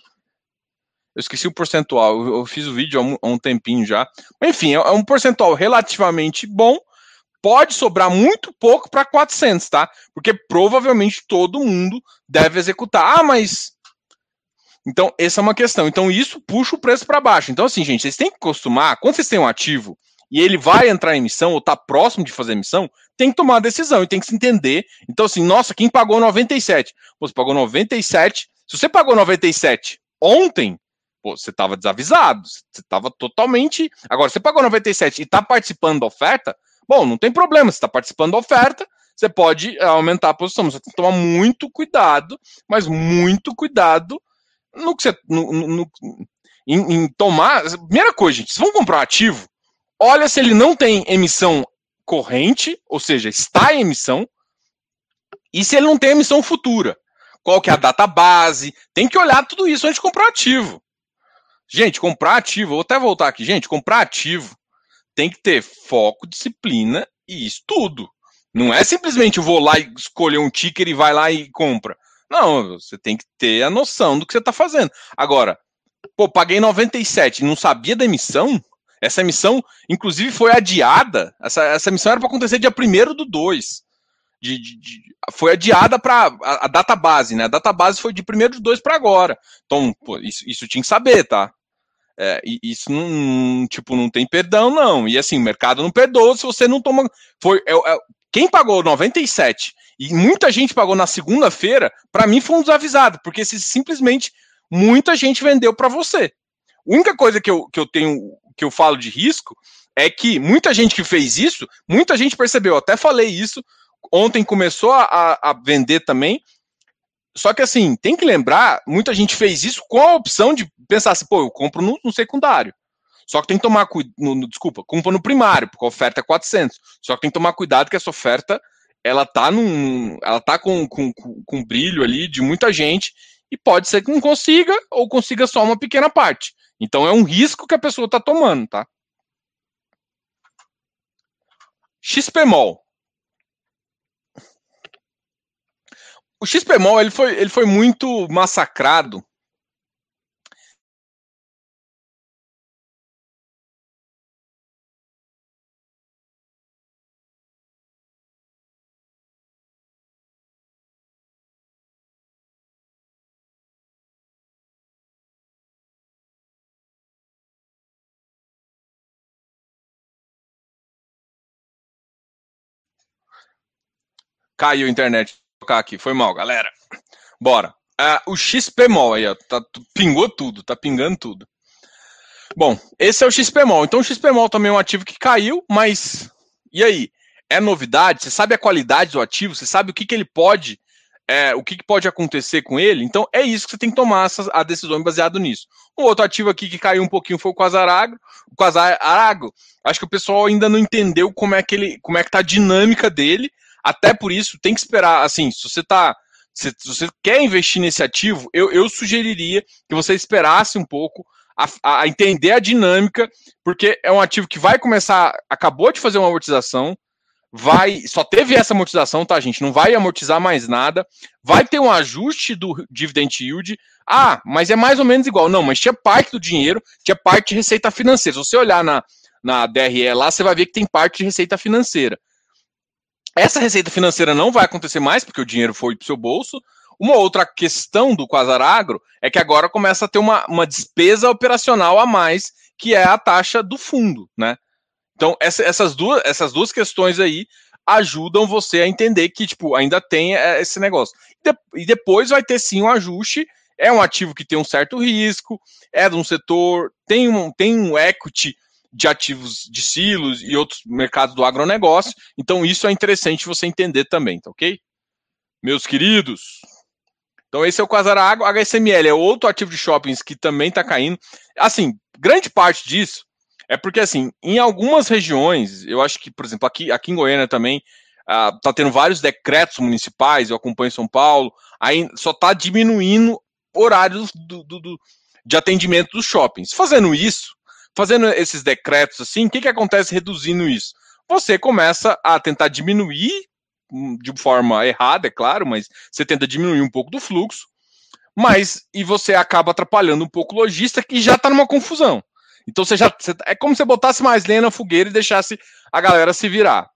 [1.14, 4.08] Eu esqueci o percentual, eu, fiz o vídeo há um, há um, tempinho já.
[4.42, 6.78] Enfim, é, é um percentual relativamente bom.
[7.42, 9.90] Pode sobrar muito pouco para 400, tá?
[10.14, 13.18] Porque provavelmente todo mundo deve executar.
[13.18, 13.72] Ah, mas.
[14.86, 15.86] Então, essa é uma questão.
[15.86, 17.52] Então, isso puxa o preço para baixo.
[17.52, 18.98] Então, assim, gente, vocês têm que acostumar.
[19.00, 19.96] Quando vocês têm um ativo
[20.30, 23.56] e ele vai entrar em emissão ou está próximo de fazer emissão, tem que tomar
[23.56, 24.84] a decisão e tem que se entender.
[25.08, 26.92] Então, assim, nossa, quem pagou 97?
[27.20, 28.48] Você pagou 97.
[28.66, 30.78] Se você pagou 97 ontem,
[31.22, 33.88] Pô, você estava desavisado, você estava totalmente.
[34.10, 36.56] Agora, você pagou 97 e está participando da oferta,
[36.88, 40.64] bom, não tem problema, você está participando da oferta, você pode eh, aumentar a posição,
[40.64, 42.36] você tem que tomar muito cuidado,
[42.68, 44.20] mas muito cuidado
[44.74, 45.16] no que você.
[45.28, 45.90] No, no,
[46.66, 47.62] em, em, tomar.
[47.62, 49.48] Primeira coisa, gente, se vão comprar um ativo,
[50.00, 51.66] olha se ele não tem emissão
[52.04, 54.28] corrente, ou seja, está em emissão,
[55.52, 56.96] e se ele não tem emissão futura.
[57.42, 58.72] Qual que é a data base?
[58.94, 60.80] Tem que olhar tudo isso antes de comprar ativo.
[61.68, 64.56] Gente, comprar ativo, vou até voltar aqui, gente, comprar ativo
[65.14, 68.08] tem que ter foco, disciplina e estudo.
[68.54, 71.96] Não é simplesmente eu vou lá e escolher um ticker e vai lá e compra.
[72.32, 74.90] Não, você tem que ter a noção do que você está fazendo.
[75.14, 75.58] Agora,
[76.16, 78.58] pô, paguei 97 e não sabia da emissão?
[79.02, 81.34] Essa emissão, inclusive, foi adiada.
[81.42, 83.82] Essa, essa emissão era para acontecer dia 1 do 2.
[84.40, 87.44] De, de, de, foi adiada para a, a, data base, né?
[87.44, 89.38] A data base foi de 1 do 2 para agora.
[89.66, 91.52] Então, pô, isso, isso tinha que saber, tá?
[92.18, 95.06] É, isso não, tipo, não tem perdão, não.
[95.06, 97.10] E assim, o mercado não perdoa se você não toma.
[97.42, 97.98] Foi, é, é,
[98.32, 103.44] quem pagou 97 e muita gente pagou na segunda-feira, para mim foi um desavisado, porque
[103.44, 104.32] se simplesmente
[104.70, 106.32] muita gente vendeu para você.
[106.78, 108.18] A única coisa que eu, que eu tenho,
[108.56, 109.54] que eu falo de risco,
[109.94, 113.62] é que muita gente que fez isso, muita gente percebeu, até falei isso,
[114.10, 116.40] ontem começou a, a vender também,
[117.36, 121.12] só que assim, tem que lembrar, muita gente fez isso com a opção de pensar
[121.12, 122.74] assim, pô, eu compro no, no secundário.
[123.32, 126.78] Só que tem que tomar cuidado, desculpa, compra no primário, porque a oferta é 400.
[127.00, 128.60] Só que tem que tomar cuidado que essa oferta,
[129.02, 133.10] ela tá num, ela tá com, com, com, com brilho ali de muita gente
[133.50, 136.52] e pode ser que não consiga ou consiga só uma pequena parte.
[136.78, 138.86] Então é um risco que a pessoa está tomando, tá?
[142.02, 142.84] XPMOL.
[146.38, 149.24] O XPMOL ele foi, ele foi muito massacrado
[174.56, 175.36] Caiu a internet.
[175.60, 175.98] Tocar aqui.
[175.98, 176.70] Foi mal, galera.
[177.40, 177.74] Bora.
[178.00, 179.34] Uh, o XPMOL aí, ó.
[179.34, 179.62] Tá,
[179.94, 181.46] pingou tudo, tá pingando tudo.
[182.56, 183.84] Bom, esse é o XPMOL.
[183.84, 186.30] Então o XPMOL também é um ativo que caiu, mas
[186.72, 187.10] e aí?
[187.50, 188.22] É novidade?
[188.22, 189.54] Você sabe a qualidade do ativo?
[189.54, 190.80] Você sabe o que, que ele pode,
[191.28, 193.04] é, o que, que pode acontecer com ele?
[193.04, 195.66] Então é isso que você tem que tomar essa, a decisão baseado nisso.
[195.98, 198.16] Um outro ativo aqui que caiu um pouquinho foi o Quasarago.
[198.50, 199.52] O Quasarago,
[199.84, 202.38] acho que o pessoal ainda não entendeu como é que ele, como é que tá
[202.38, 203.50] a dinâmica dele.
[203.82, 206.14] Até por isso, tem que esperar, assim, se você tá.
[206.54, 211.24] Se, se você quer investir nesse ativo, eu, eu sugeriria que você esperasse um pouco
[211.56, 213.28] a, a, entender a dinâmica,
[213.64, 216.94] porque é um ativo que vai começar, acabou de fazer uma amortização,
[217.52, 218.02] vai.
[218.06, 219.62] Só teve essa amortização, tá, gente?
[219.62, 221.06] Não vai amortizar mais nada.
[221.42, 223.78] Vai ter um ajuste do dividend yield.
[224.08, 225.48] Ah, mas é mais ou menos igual.
[225.48, 228.34] Não, mas tinha parte do dinheiro, tinha parte de receita financeira.
[228.34, 229.04] Se você olhar na,
[229.42, 232.18] na DRE lá, você vai ver que tem parte de receita financeira.
[233.36, 236.60] Essa receita financeira não vai acontecer mais, porque o dinheiro foi para o seu bolso.
[237.00, 241.30] Uma outra questão do Quasar Agro é que agora começa a ter uma, uma despesa
[241.30, 244.56] operacional a mais, que é a taxa do fundo, né?
[245.16, 247.46] Então, essa, essas, duas, essas duas questões aí
[247.86, 251.16] ajudam você a entender que, tipo, ainda tem é, esse negócio.
[251.74, 253.46] E, depois vai ter sim um ajuste.
[253.78, 255.60] É um ativo que tem um certo risco,
[255.92, 258.54] é de um setor, tem um, tem um equity
[258.92, 262.12] de ativos de silos e outros mercados do agronegócio.
[262.36, 264.78] Então, isso é interessante você entender também, tá ok?
[265.62, 266.60] Meus queridos.
[267.48, 268.48] Então, esse é o Quasara Água.
[268.48, 271.18] HSML é outro ativo de shoppings que também está caindo.
[271.58, 273.24] Assim, grande parte disso
[273.68, 277.48] é porque, assim, em algumas regiões, eu acho que, por exemplo, aqui, aqui em Goiânia
[277.48, 277.82] também,
[278.28, 283.40] uh, tá tendo vários decretos municipais, eu acompanho São Paulo, aí só está diminuindo
[283.74, 284.98] horários do, do, do,
[285.44, 286.72] de atendimento dos shoppings.
[286.72, 287.54] Fazendo isso,
[287.96, 290.92] fazendo esses decretos assim, o que, que acontece reduzindo isso?
[291.28, 293.32] Você começa a tentar diminuir
[293.90, 297.66] hum, de forma errada, é claro, mas você tenta diminuir um pouco do fluxo,
[298.36, 302.22] mas e você acaba atrapalhando um pouco o lojista que já está numa confusão.
[302.66, 303.12] Então você já.
[303.18, 305.58] Você, é como se você botasse mais lenha na fogueira e deixasse
[305.90, 306.88] a galera se virar.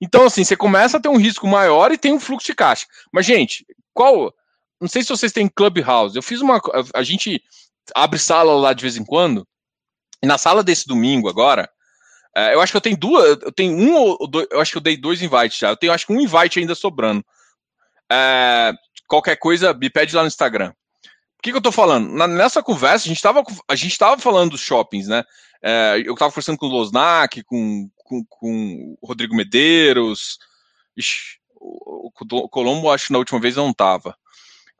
[0.00, 2.86] Então, assim, você começa a ter um risco maior e tem um fluxo de caixa.
[3.12, 4.32] Mas, gente, qual.
[4.78, 6.14] Não sei se vocês têm Clubhouse.
[6.14, 6.60] Eu fiz uma.
[6.94, 7.42] A gente
[7.94, 9.46] abre sala lá de vez em quando.
[10.26, 11.68] Na sala desse domingo agora,
[12.34, 13.38] é, eu acho que eu tenho duas.
[13.42, 14.46] Eu tenho um ou dois.
[14.50, 15.70] Eu acho que eu dei dois invites já.
[15.70, 17.24] Eu tenho acho que um invite ainda sobrando.
[18.10, 18.72] É,
[19.06, 20.72] qualquer coisa, me pede lá no Instagram
[21.46, 22.12] que, que eu tô falando?
[22.12, 25.22] Na, nessa conversa, a gente tava, a gente tava falando dos shoppings, né?
[25.62, 30.38] É, eu tava conversando com o Losnak, com, com, com o Rodrigo Medeiros.
[30.96, 34.16] Ixi, o, o Colombo, acho que na última vez não tava.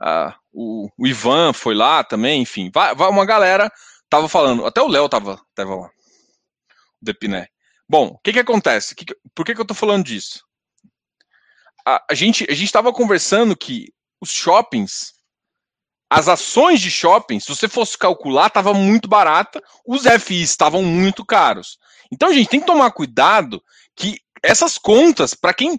[0.00, 2.68] Ah, o, o, Ivan foi lá também, enfim.
[2.74, 3.70] Vai, vai, uma galera
[4.08, 5.86] tava falando, até o Léo tava, tava lá.
[5.86, 7.48] O Depiné.
[7.88, 8.94] Bom, o que que acontece?
[8.94, 10.44] Que que, por que que eu tô falando disso?
[11.86, 15.16] A, a gente a gente tava conversando que os shoppings
[16.08, 21.24] as ações de shopping, se você fosse calcular, estava muito barata, os FIs estavam muito
[21.24, 21.78] caros.
[22.12, 23.62] Então, gente, tem que tomar cuidado
[23.94, 25.78] que essas contas, para quem.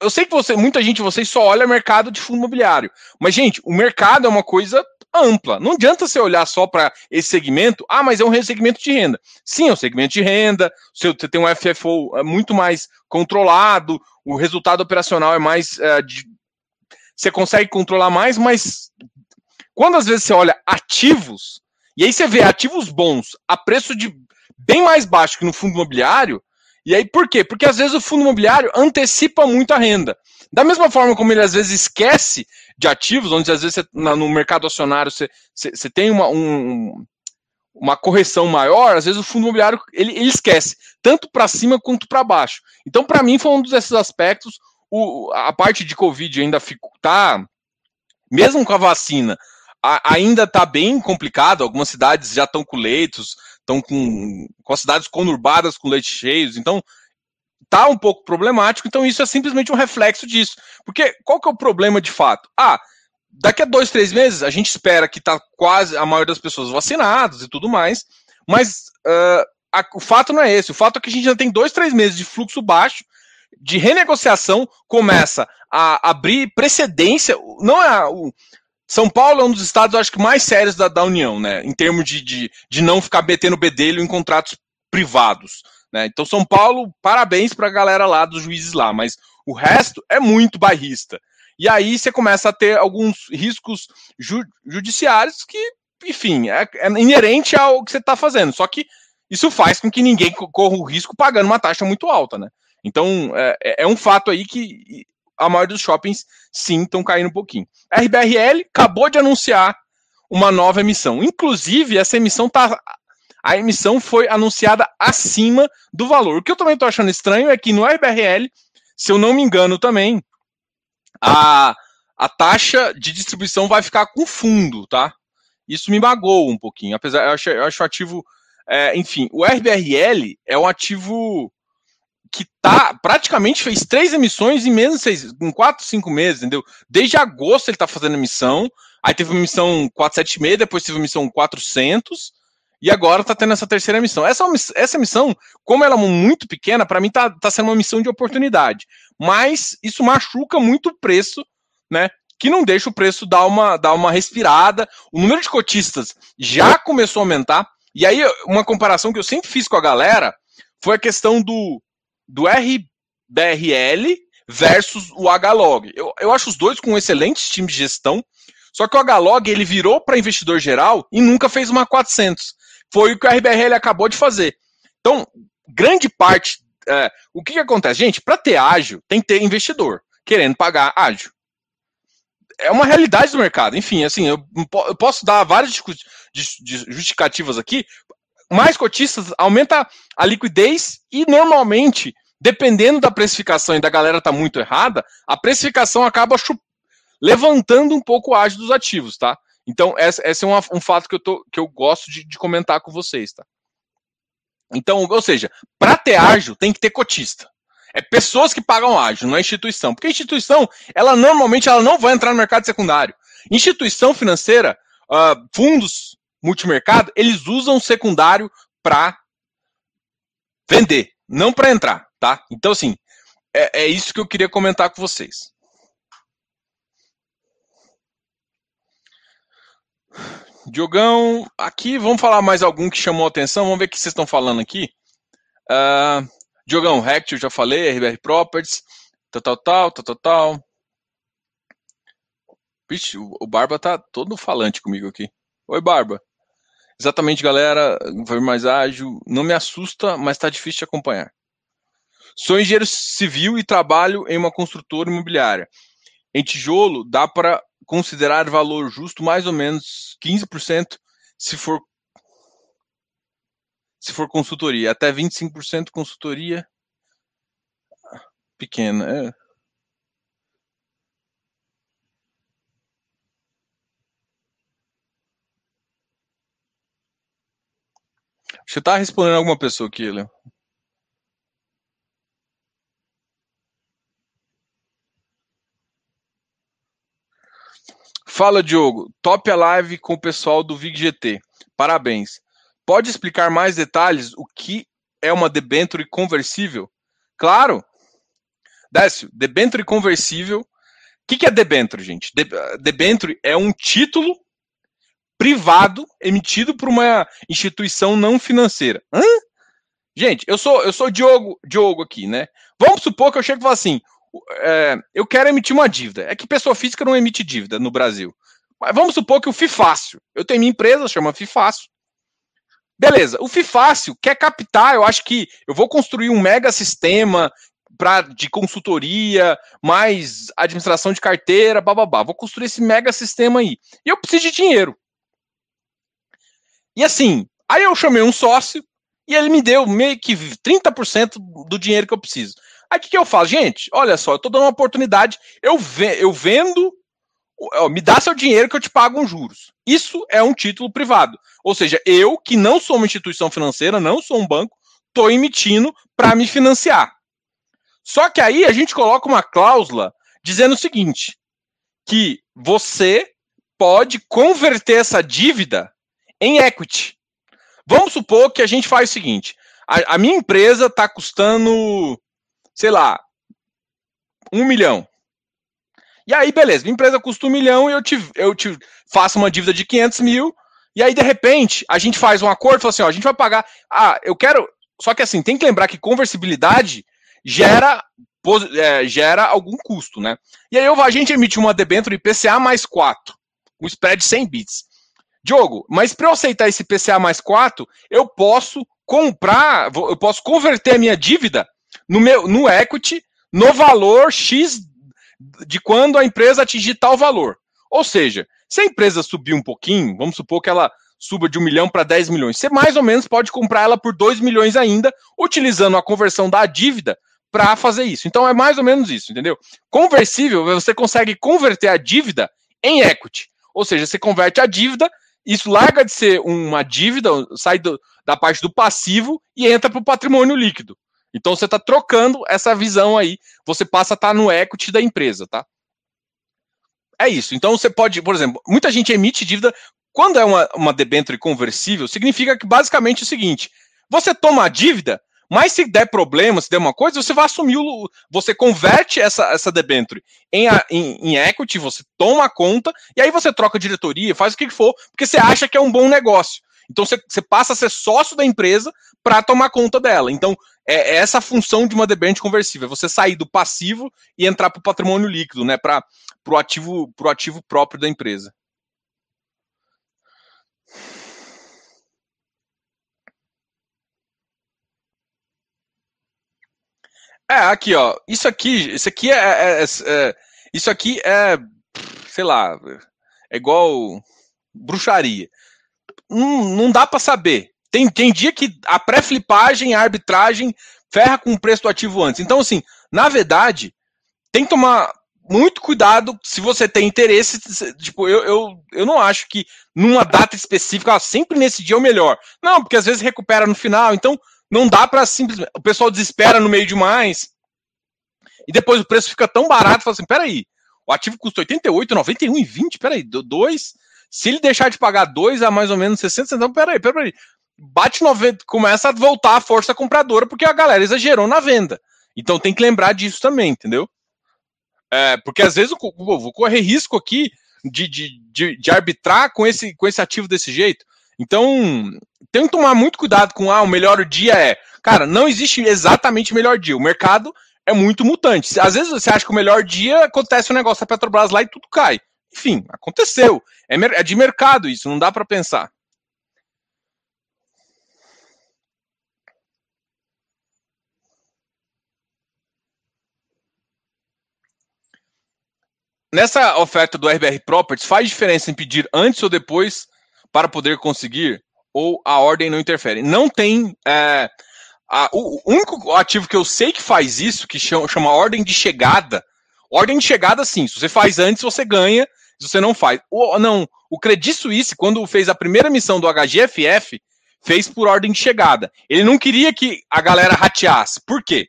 [0.00, 2.90] Eu sei que você, muita gente, vocês só olha mercado de fundo imobiliário.
[3.20, 5.58] Mas, gente, o mercado é uma coisa ampla.
[5.58, 7.84] Não adianta você olhar só para esse segmento.
[7.88, 9.20] Ah, mas é um segmento de renda.
[9.44, 10.72] Sim, é um segmento de renda.
[10.94, 14.00] Você tem um FFO é muito mais controlado.
[14.24, 15.78] O resultado operacional é mais.
[15.78, 16.24] É, de,
[17.16, 18.92] você consegue controlar mais, mas
[19.74, 21.60] quando às vezes você olha ativos,
[21.96, 24.16] e aí você vê ativos bons a preço de
[24.56, 26.40] bem mais baixo que no fundo imobiliário,
[26.88, 27.44] e aí por quê?
[27.44, 30.16] Porque às vezes o fundo imobiliário antecipa muito a renda.
[30.50, 32.46] Da mesma forma como ele às vezes esquece
[32.78, 37.04] de ativos, onde às vezes você, no mercado acionário você, você, você tem uma, um,
[37.74, 42.08] uma correção maior, às vezes o fundo imobiliário ele, ele esquece, tanto para cima quanto
[42.08, 42.62] para baixo.
[42.86, 44.58] Então, para mim, foi um desses aspectos.
[44.90, 47.44] O, a parte de Covid ainda ficou, tá,
[48.32, 49.36] mesmo com a vacina,
[49.84, 51.62] a, ainda está bem complicado.
[51.62, 53.36] Algumas cidades já estão com leitos,
[53.68, 56.56] estão com, com as cidades conurbadas com leitos cheios.
[56.56, 56.82] Então,
[57.68, 58.88] tá um pouco problemático.
[58.88, 60.56] Então, isso é simplesmente um reflexo disso.
[60.86, 62.48] Porque qual que é o problema de fato?
[62.56, 62.80] Ah,
[63.30, 66.70] daqui a dois, três meses, a gente espera que tá quase a maioria das pessoas
[66.70, 68.06] vacinadas e tudo mais.
[68.48, 70.70] Mas uh, a, o fato não é esse.
[70.70, 73.04] O fato é que a gente já tem dois, três meses de fluxo baixo
[73.60, 78.32] de renegociação começa a abrir precedência, não é o,
[78.88, 81.62] são Paulo é um dos estados, acho que, mais sérios da, da União, né?
[81.62, 84.56] Em termos de, de, de não ficar betendo bedelho em contratos
[84.90, 85.62] privados.
[85.92, 86.06] Né?
[86.06, 90.18] Então, São Paulo, parabéns para a galera lá, dos juízes lá, mas o resto é
[90.18, 91.20] muito bairrista.
[91.58, 95.58] E aí você começa a ter alguns riscos ju judiciários que,
[96.06, 98.54] enfim, é, é, inerente ao que você está fazendo.
[98.54, 98.86] Só que
[99.30, 102.48] isso faz com que ninguém corra o risco pagando uma taxa muito alta, né?
[102.82, 105.04] Então, é, é, é um fato aí que
[105.38, 107.66] a maioria dos shoppings sim estão caindo um pouquinho.
[107.90, 109.76] A RBRL acabou de anunciar
[110.30, 111.22] uma nova emissão.
[111.22, 112.78] Inclusive, essa emissão tá.
[113.42, 116.38] A emissão foi anunciada acima do valor.
[116.38, 118.46] O que eu também estou achando estranho é que no RBRL,
[118.96, 120.22] se eu não me engano também,
[121.20, 121.74] a,
[122.16, 125.14] a taxa de distribuição vai ficar com fundo, tá?
[125.68, 126.96] Isso me magoou um pouquinho.
[126.96, 128.24] Apesar, eu acho, eu acho ativo.
[128.68, 131.52] É, enfim, o RBRL é um ativo
[132.32, 136.62] que tá praticamente fez três emissões em menos seis, em quatro, cinco meses, entendeu?
[136.88, 138.68] Desde agosto ele tá fazendo emissão,
[139.02, 142.32] aí teve uma emissão 476, depois teve uma emissão 400,
[142.80, 144.24] E agora está tendo essa terceira missão.
[144.24, 144.44] Essa,
[144.76, 148.08] essa missão, como ela é muito pequena, para mim está tá sendo uma missão de
[148.08, 148.86] oportunidade.
[149.18, 151.44] Mas isso machuca muito o preço,
[151.90, 152.08] né?
[152.38, 154.88] Que não deixa o preço dar uma, dar uma respirada.
[155.12, 157.68] O número de cotistas já começou a aumentar.
[157.92, 160.32] E aí, uma comparação que eu sempre fiz com a galera
[160.80, 161.82] foi a questão do,
[162.28, 164.14] do RBRL
[164.48, 165.90] versus o HLog.
[165.94, 168.24] Eu, eu acho os dois com excelentes times de gestão,
[168.72, 172.54] só que o HLog ele virou para investidor geral e nunca fez uma 400.
[172.92, 174.56] Foi o que o RBRL acabou de fazer.
[175.00, 175.26] Então,
[175.68, 176.58] grande parte.
[176.88, 177.98] É, o que, que acontece?
[177.98, 181.30] Gente, para ter ágil, tem que ter investidor querendo pagar ágil.
[182.60, 183.76] É uma realidade do mercado.
[183.76, 184.38] Enfim, assim, eu,
[184.86, 185.80] eu posso dar várias
[186.34, 187.84] justificativas aqui.
[188.50, 194.58] Mais cotistas aumenta a liquidez e normalmente, dependendo da precificação e da galera tá muito
[194.58, 196.36] errada, a precificação acaba
[197.20, 199.36] levantando um pouco o ágio dos ativos, tá?
[199.66, 202.80] Então, esse, é um, um, fato que eu, tô, que eu gosto de, de comentar
[202.80, 203.44] com vocês, tá?
[204.74, 207.48] Então, ou seja, para ter ágio, tem que ter cotista.
[207.94, 209.94] É pessoas que pagam ágio, não é instituição.
[209.94, 213.14] Porque a instituição, ela normalmente ela não vai entrar no mercado secundário.
[213.50, 214.78] Instituição financeira,
[215.10, 218.50] uh, fundos multimercado, eles usam secundário
[218.82, 219.18] para
[220.70, 222.44] vender, não para entrar, tá?
[222.50, 222.96] Então, assim,
[223.54, 225.52] é, é isso que eu queria comentar com vocês.
[230.70, 233.64] Diogão, aqui vamos falar mais algum que chamou a atenção.
[233.64, 234.88] Vamos ver o que vocês estão falando aqui.
[235.70, 236.28] Uh,
[236.66, 238.82] Diogão, Rect, eu já falei, RBR Properties,
[239.30, 240.64] tal, tal, tal, tal, tal, tal.
[242.90, 245.28] Vixe, o Barba tá todo falante comigo aqui.
[245.66, 246.20] Oi, Barba.
[247.00, 247.98] Exatamente, galera.
[248.26, 249.20] Foi mais ágil.
[249.26, 251.32] Não me assusta, mas tá difícil de acompanhar.
[252.36, 255.68] Sou engenheiro civil e trabalho em uma construtora imobiliária.
[256.34, 260.98] Em tijolo, dá para considerar valor justo mais ou menos 15%
[261.38, 261.80] se for
[264.00, 266.66] se for consultoria, até 25% consultoria
[268.56, 269.28] pequena.
[269.28, 269.47] É.
[278.68, 280.28] Você está respondendo alguma pessoa aqui, Léo?
[288.26, 289.10] Fala, Diogo.
[289.22, 291.40] Top a live com o pessoal do VigGT.
[291.78, 292.42] Parabéns.
[292.84, 294.86] Pode explicar mais detalhes o que
[295.22, 296.92] é uma debenture conversível?
[297.38, 297.82] Claro.
[298.92, 300.60] Décio, debenture conversível.
[300.60, 300.66] O
[301.26, 302.30] que, que é debenture, gente?
[302.80, 304.36] Debenture é um título
[305.38, 309.02] privado emitido por uma instituição não financeira.
[309.12, 309.22] Hã?
[310.16, 312.48] Gente, eu sou eu sou Diogo, Diogo aqui, né?
[312.78, 314.00] Vamos supor que eu chego e falo assim:
[314.60, 316.26] é, eu quero emitir uma dívida.
[316.28, 318.34] É que pessoa física não emite dívida no Brasil.
[318.80, 321.88] Mas vamos supor que o FIFácil, eu tenho minha empresa, chama FIFácil.
[322.98, 327.50] Beleza, o FIFácil quer captar, eu acho que eu vou construir um mega sistema
[327.96, 332.24] pra, de consultoria, mais administração de carteira, bababá.
[332.24, 333.78] Vou construir esse mega sistema aí.
[334.04, 334.96] E eu preciso de dinheiro.
[336.98, 338.82] E assim, aí eu chamei um sócio
[339.28, 341.36] e ele me deu meio que 30%
[341.68, 342.54] do dinheiro que eu preciso.
[342.90, 343.46] Aí o que, que eu falo?
[343.46, 346.92] Gente, olha só, eu tô dando uma oportunidade, eu, ve eu vendo,
[347.74, 349.70] ó, me dá seu dinheiro que eu te pago uns juros.
[349.86, 351.38] Isso é um título privado.
[351.62, 354.76] Ou seja, eu, que não sou uma instituição financeira, não sou um banco,
[355.12, 357.12] tô emitindo para me financiar.
[358.02, 361.38] Só que aí a gente coloca uma cláusula dizendo o seguinte:
[362.04, 363.30] que você
[363.78, 365.88] pode converter essa dívida
[366.40, 367.16] em equity.
[367.86, 372.18] Vamos supor que a gente faz o seguinte: a, a minha empresa está custando
[372.78, 373.18] sei lá,
[374.52, 375.06] um milhão.
[376.24, 378.78] E aí, beleza, minha empresa custa um milhão e eu te, eu te
[379.10, 380.54] faço uma dívida de 500 mil,
[380.94, 383.24] e aí, de repente, a gente faz um acordo e fala assim: ó, a gente
[383.24, 383.64] vai pagar.
[383.92, 384.68] Ah, eu quero.
[385.00, 387.04] Só que assim, tem que lembrar que conversibilidade
[387.44, 388.02] gera,
[388.76, 390.36] é, gera algum custo, né?
[390.72, 393.34] E aí eu, a gente emite uma debênture IPCA mais 4,
[393.80, 394.84] um spread de 100 bits.
[395.42, 400.94] Diogo, mas para eu aceitar esse IPCA mais 4, eu posso comprar, eu posso converter
[400.94, 401.66] a minha dívida
[402.08, 403.22] no, meu, no equity
[403.52, 404.80] no valor X
[405.66, 407.56] de quando a empresa atingir tal valor.
[407.90, 411.62] Ou seja, se a empresa subir um pouquinho, vamos supor que ela suba de 1
[411.62, 415.12] milhão para 10 milhões, você mais ou menos pode comprar ela por 2 milhões ainda,
[415.38, 417.18] utilizando a conversão da dívida
[417.50, 418.28] para fazer isso.
[418.28, 419.56] Então é mais ou menos isso, entendeu?
[419.90, 422.50] Conversível, você consegue converter a dívida
[422.82, 423.48] em equity.
[423.74, 425.10] Ou seja, você converte a dívida,
[425.48, 429.98] isso larga de ser uma dívida, sai do, da parte do passivo e entra para
[429.98, 430.94] o patrimônio líquido.
[431.32, 435.00] Então você está trocando essa visão aí, você passa a estar tá no equity da
[435.00, 435.64] empresa, tá?
[437.18, 437.54] É isso.
[437.54, 439.74] Então você pode, por exemplo, muita gente emite dívida
[440.12, 443.70] quando é uma, uma debênture conversível, significa que basicamente é o seguinte:
[444.10, 445.18] você toma a dívida,
[445.50, 448.08] mas se der problema, se der uma coisa, você vai assumir o.
[448.30, 450.22] Você converte essa, essa debênture
[450.52, 454.68] em, em, em equity, você toma conta, e aí você troca diretoria, faz o que
[454.68, 456.60] for, porque você acha que é um bom negócio.
[456.90, 458.92] Então você, você passa a ser sócio da empresa
[459.22, 460.32] para tomar conta dela.
[460.32, 464.46] Então é, é essa função de uma debênture conversível, é você sair do passivo e
[464.46, 465.76] entrar para o patrimônio líquido, né?
[465.76, 466.02] Para
[466.46, 468.52] o ativo, ativo próprio da empresa.
[477.50, 478.16] É, aqui, ó.
[478.28, 480.36] Isso aqui, isso aqui é, é, é, é,
[480.72, 481.58] isso aqui é,
[482.28, 482.78] sei lá,
[483.50, 484.22] é igual
[484.74, 485.48] bruxaria.
[486.30, 487.70] Não, não dá para saber.
[487.90, 490.74] Tem, tem dia que a pré-flipagem, a arbitragem
[491.10, 492.40] ferra com o preço do ativo antes.
[492.40, 493.94] Então, assim, na verdade,
[494.52, 495.10] tem que tomar
[495.48, 497.58] muito cuidado se você tem interesse.
[497.94, 499.64] Tipo, eu, eu, eu não acho que
[499.96, 502.38] numa data específica, ó, sempre nesse dia é o melhor.
[502.62, 504.12] Não, porque às vezes recupera no final.
[504.12, 504.38] Então,
[504.70, 505.70] não dá para simplesmente.
[505.76, 507.48] O pessoal desespera no meio demais.
[508.66, 510.66] E depois o preço fica tão barato, fala assim: peraí,
[511.06, 513.94] o ativo custa 88, 91 e 20, peraí, 2.
[514.30, 517.32] Se ele deixar de pagar 2 a mais ou menos 60 centavos, peraí, peraí.
[517.78, 522.00] Bate 90, começa a voltar a força compradora, porque a galera exagerou na venda.
[522.36, 524.08] Então tem que lembrar disso também, entendeu?
[525.10, 527.50] É, porque às vezes eu vou correr risco aqui
[527.84, 531.06] de, de, de, de arbitrar com esse, com esse ativo desse jeito.
[531.38, 532.10] Então,
[532.52, 534.76] tem que tomar muito cuidado com ah, o melhor dia é.
[535.02, 536.96] Cara, não existe exatamente melhor dia.
[536.96, 537.54] O mercado
[537.86, 538.78] é muito mutante.
[538.78, 541.68] Às vezes você acha que o melhor dia acontece um negócio da Petrobras lá e
[541.68, 542.20] tudo cai.
[542.54, 543.62] Enfim, aconteceu.
[543.88, 545.90] É, é de mercado isso, não dá para pensar.
[556.32, 560.06] Nessa oferta do RBR Properties, faz diferença em pedir antes ou depois
[560.52, 561.64] para poder conseguir?
[561.92, 563.22] Ou a ordem não interfere?
[563.22, 563.96] Não tem.
[564.06, 564.48] É,
[565.10, 568.74] a, o, único ativo que eu sei que faz isso, que chama, chama ordem de
[568.74, 569.42] chegada.
[569.90, 570.86] Ordem de chegada, sim.
[570.86, 572.26] Se você faz antes, você ganha.
[572.60, 573.20] Se você não faz.
[573.30, 577.20] O, não, o Credit Suisse, quando fez a primeira missão do HGFF,
[577.62, 578.90] fez por ordem de chegada.
[579.08, 581.20] Ele não queria que a galera rateasse.
[581.26, 581.68] Por quê?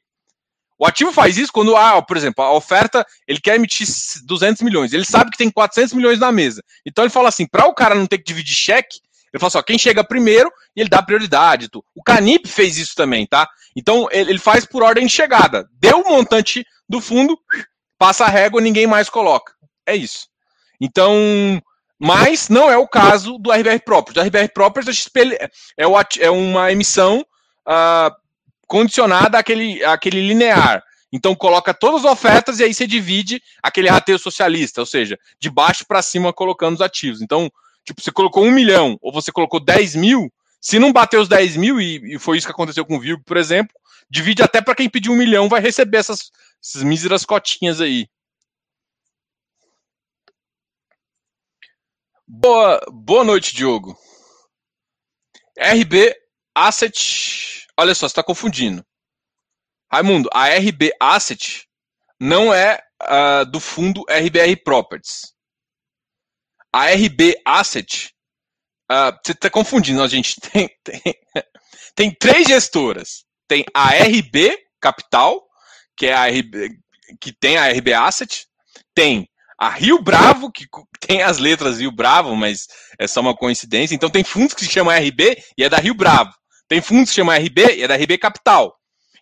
[0.80, 3.86] O ativo faz isso quando, ah, por exemplo, a oferta, ele quer emitir
[4.26, 6.64] 200 milhões, ele sabe que tem 400 milhões na mesa.
[6.86, 9.00] Então ele fala assim, para o cara não ter que dividir cheque,
[9.34, 11.70] ele fala assim, ó, quem chega primeiro, ele dá prioridade.
[11.70, 11.84] Tu.
[11.96, 13.48] O Canip fez isso também, tá?
[13.76, 15.68] Então ele faz por ordem de chegada.
[15.74, 17.38] Deu o montante do fundo,
[17.98, 19.54] passa a régua, ninguém mais coloca.
[19.86, 20.28] É isso.
[20.82, 21.62] Então,
[22.00, 24.24] mas não é o caso do RBR Properties.
[24.24, 25.10] O RBR Properties
[25.78, 25.86] é,
[26.20, 27.26] é uma emissão
[27.68, 28.16] uh,
[28.66, 30.84] condicionada àquele, àquele linear.
[31.12, 35.50] Então coloca todas as ofertas e aí você divide aquele rateio socialista, ou seja, de
[35.50, 37.22] baixo para cima colocando os ativos.
[37.22, 37.52] Então,
[37.86, 41.56] tipo, você colocou um milhão ou você colocou 10 mil, se não bater os 10
[41.58, 43.76] mil, e, e foi isso que aconteceu com o Vilg, por exemplo,
[44.10, 46.32] divide até para quem pediu um milhão vai receber essas,
[46.64, 48.08] essas míseras cotinhas aí.
[52.28, 53.98] Boa, boa noite, Diogo.
[55.58, 56.16] RB
[56.56, 58.86] Asset Olha só, você está confundindo.
[59.90, 61.66] Raimundo, a RB Asset
[62.20, 65.34] não é uh, do fundo RBR Properties.
[66.72, 68.12] A RB Asset,
[68.92, 71.02] uh, você está confundindo, a gente tem, tem,
[71.96, 73.26] tem três gestoras.
[73.48, 75.42] Tem a RB Capital,
[75.98, 76.78] que é a RB,
[77.20, 78.46] que tem a RB Asset,
[78.94, 79.28] tem
[79.60, 80.66] a Rio Bravo, que
[81.06, 82.68] tem as letras Rio Bravo, mas
[82.98, 83.96] é só uma coincidência.
[83.96, 86.32] Então tem fundos que se chamam RB e é da Rio Bravo.
[86.68, 88.76] Tem fundos que chamam RB e é da RB Capital.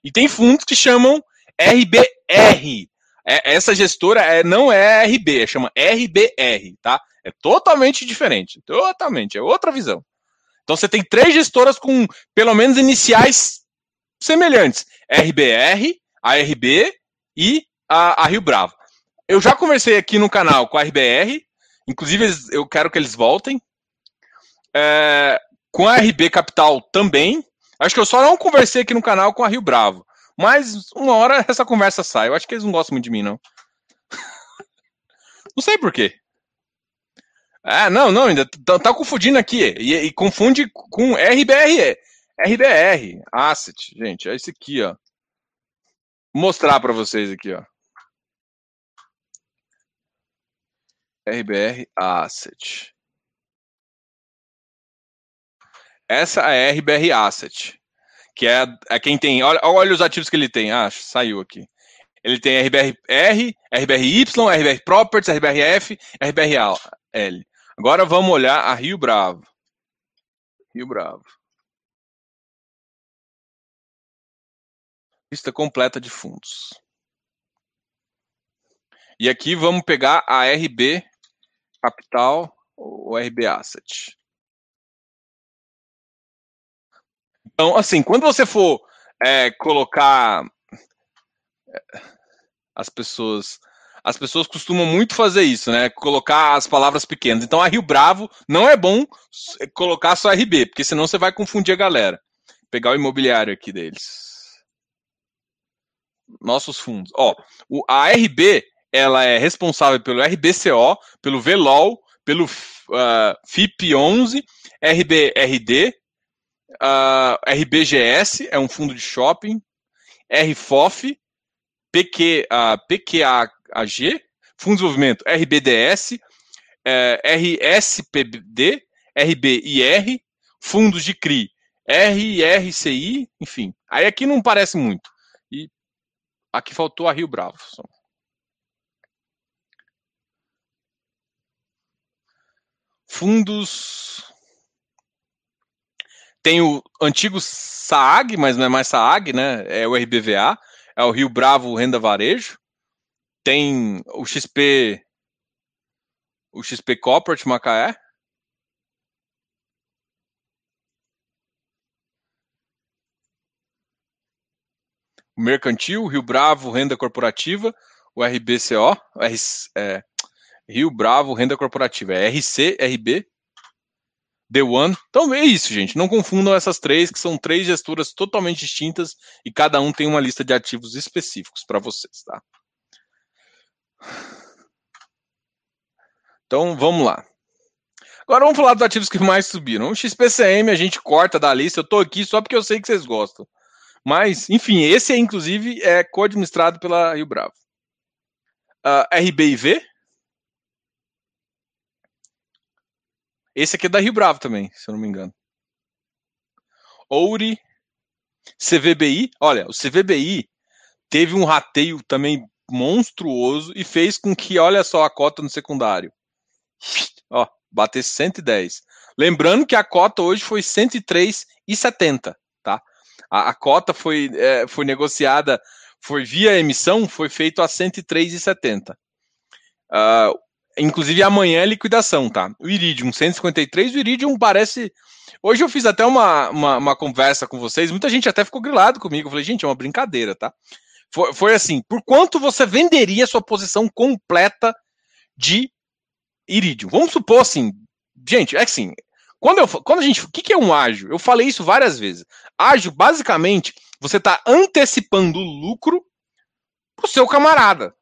[0.03, 1.21] E tem fundos que chamam
[1.59, 2.87] RBR.
[3.27, 7.01] É, essa gestora é, não é RB, chama RBR, tá?
[7.27, 8.61] É totalmente diferente.
[8.65, 10.01] Totalmente, é outra visão.
[10.63, 13.59] Então você tem três gestoras com pelo menos iniciais
[14.17, 16.93] semelhantes: RBR, a RB
[17.35, 18.73] e a, a Rio Bravo.
[19.27, 21.45] Eu já conversei aqui no canal com a RBR,
[21.85, 23.61] inclusive eu quero que eles voltem.
[24.73, 25.37] É,
[25.69, 27.43] com a RB Capital também.
[27.77, 30.05] Acho que eu só não conversei aqui no canal com a Rio Bravo.
[30.37, 32.29] Mas uma hora essa conversa sai.
[32.29, 33.37] Eu acho que eles não gostam muito de mim, não.
[35.57, 36.15] não sei por quê.
[37.69, 39.75] Ah, não, não, ainda tá, tá confundindo aqui.
[39.77, 41.97] E, e, confunde com RBR.
[42.39, 44.29] RBR, Asset, gente.
[44.29, 44.95] É esse aqui, ó.
[46.33, 47.61] Vou mostrar para vocês aqui, ó.
[51.27, 52.95] RBR Asset.
[56.07, 57.77] Essa é a RBR Asset,
[58.33, 59.43] que é, é quem tem.
[59.43, 60.71] Olha, olha os ativos que ele tem.
[60.71, 61.67] Ah, saiu aqui.
[62.23, 66.77] Ele tem RBR-R, RBRY, RBR Properties, RBRF, RBRL.
[67.77, 69.45] Agora vamos olhar a Rio Bravo.
[70.73, 71.23] Rio Bravo.
[75.31, 76.73] Lista completa de fundos.
[79.19, 81.03] E aqui vamos pegar a RB
[81.79, 84.17] Capital ou RB Asset.
[87.45, 88.79] Então, assim, quando você for
[89.23, 90.43] é, colocar
[91.67, 91.83] é,
[92.75, 93.59] as pessoas
[94.07, 95.89] as pessoas costumam muito fazer isso, né?
[95.89, 97.43] Colocar as palavras pequenas.
[97.43, 99.05] Então, a Rio Bravo não é bom
[99.73, 102.17] colocar só RB, porque senão você vai confundir a galera.
[102.47, 104.05] Vou pegar o imobiliário aqui deles.
[106.39, 107.11] Nossos fundos.
[107.17, 107.35] Ó,
[107.89, 114.41] a RB, ela é responsável pelo RBCO, pelo VLOL, pelo uh, FIP11,
[114.81, 115.93] RBRD,
[116.81, 119.61] uh, RBGS, é um fundo de shopping,
[120.31, 121.19] RFOF,
[121.91, 122.87] PQ, uh,
[123.67, 124.21] PQAG,
[124.57, 126.19] Fundo de Desenvolvimento RBDS,
[126.85, 128.83] é, RSPD,
[129.15, 130.21] RBIR,
[130.59, 131.51] fundos de CRI,
[131.87, 133.73] RRCI, enfim.
[133.89, 135.09] Aí aqui não parece muito.
[135.51, 135.69] E
[136.51, 137.57] aqui faltou a Rio Bravo.
[143.09, 144.23] Fundos.
[146.41, 149.65] Tem o antigo SAAG, mas não é mais SAAG, né?
[149.67, 150.57] É o RBVA
[150.97, 152.57] é o Rio Bravo Renda Varejo,
[153.43, 155.05] tem o XP,
[156.51, 157.95] o XP Corporate Macaé,
[165.37, 167.73] o Mercantil, Rio Bravo Renda Corporativa,
[168.15, 169.35] o RBCO, R,
[169.77, 170.03] é,
[170.67, 173.27] Rio Bravo Renda Corporativa, é RC, RB,
[174.51, 174.95] The One.
[175.09, 175.97] Então é isso, gente.
[175.97, 179.15] Não confundam essas três, que são três gestoras totalmente distintas
[179.45, 182.41] e cada um tem uma lista de ativos específicos para vocês, tá?
[186.45, 187.25] Então vamos lá.
[188.21, 189.89] Agora vamos falar dos ativos que mais subiram.
[189.89, 191.79] O XPCM a gente corta da lista.
[191.79, 193.47] Eu tô aqui só porque eu sei que vocês gostam.
[194.05, 197.53] Mas, enfim, esse inclusive é co-administrado pela Rio Bravo.
[198.85, 199.81] Uh, ah, RBIV,
[203.57, 205.33] Esse aqui é da Rio Bravo também, se eu não me engano.
[207.09, 207.57] Ouri,
[208.63, 209.31] CVBI.
[209.41, 210.47] Olha, o CVBI
[211.09, 216.11] teve um rateio também monstruoso e fez com que, olha só, a cota no secundário.
[217.29, 218.81] Ó, batesse 110.
[219.17, 222.81] Lembrando que a cota hoje foi 103,70, tá?
[223.29, 225.61] A, a cota foi, é, foi negociada,
[226.01, 228.95] foi via emissão, foi feito a 103,70.
[229.91, 230.37] Uh,
[230.77, 232.51] Inclusive amanhã é liquidação, tá?
[232.59, 234.93] O Iridium 153, o Iridium parece.
[235.41, 238.99] Hoje eu fiz até uma, uma, uma, conversa com vocês, muita gente até ficou grilado
[238.99, 239.27] comigo.
[239.27, 240.53] Eu falei, gente, é uma brincadeira, tá?
[241.13, 244.73] Foi, foi assim: por quanto você venderia sua posição completa
[245.35, 245.71] de
[246.47, 246.89] Iridium?
[246.89, 247.71] Vamos supor assim,
[248.27, 248.93] gente, é assim.
[249.39, 250.25] Quando, eu, quando a gente.
[250.25, 251.11] O que, que é um ágio?
[251.11, 252.25] Eu falei isso várias vezes.
[252.57, 256.03] Ágio, basicamente, você está antecipando o lucro
[256.95, 257.93] pro seu camarada.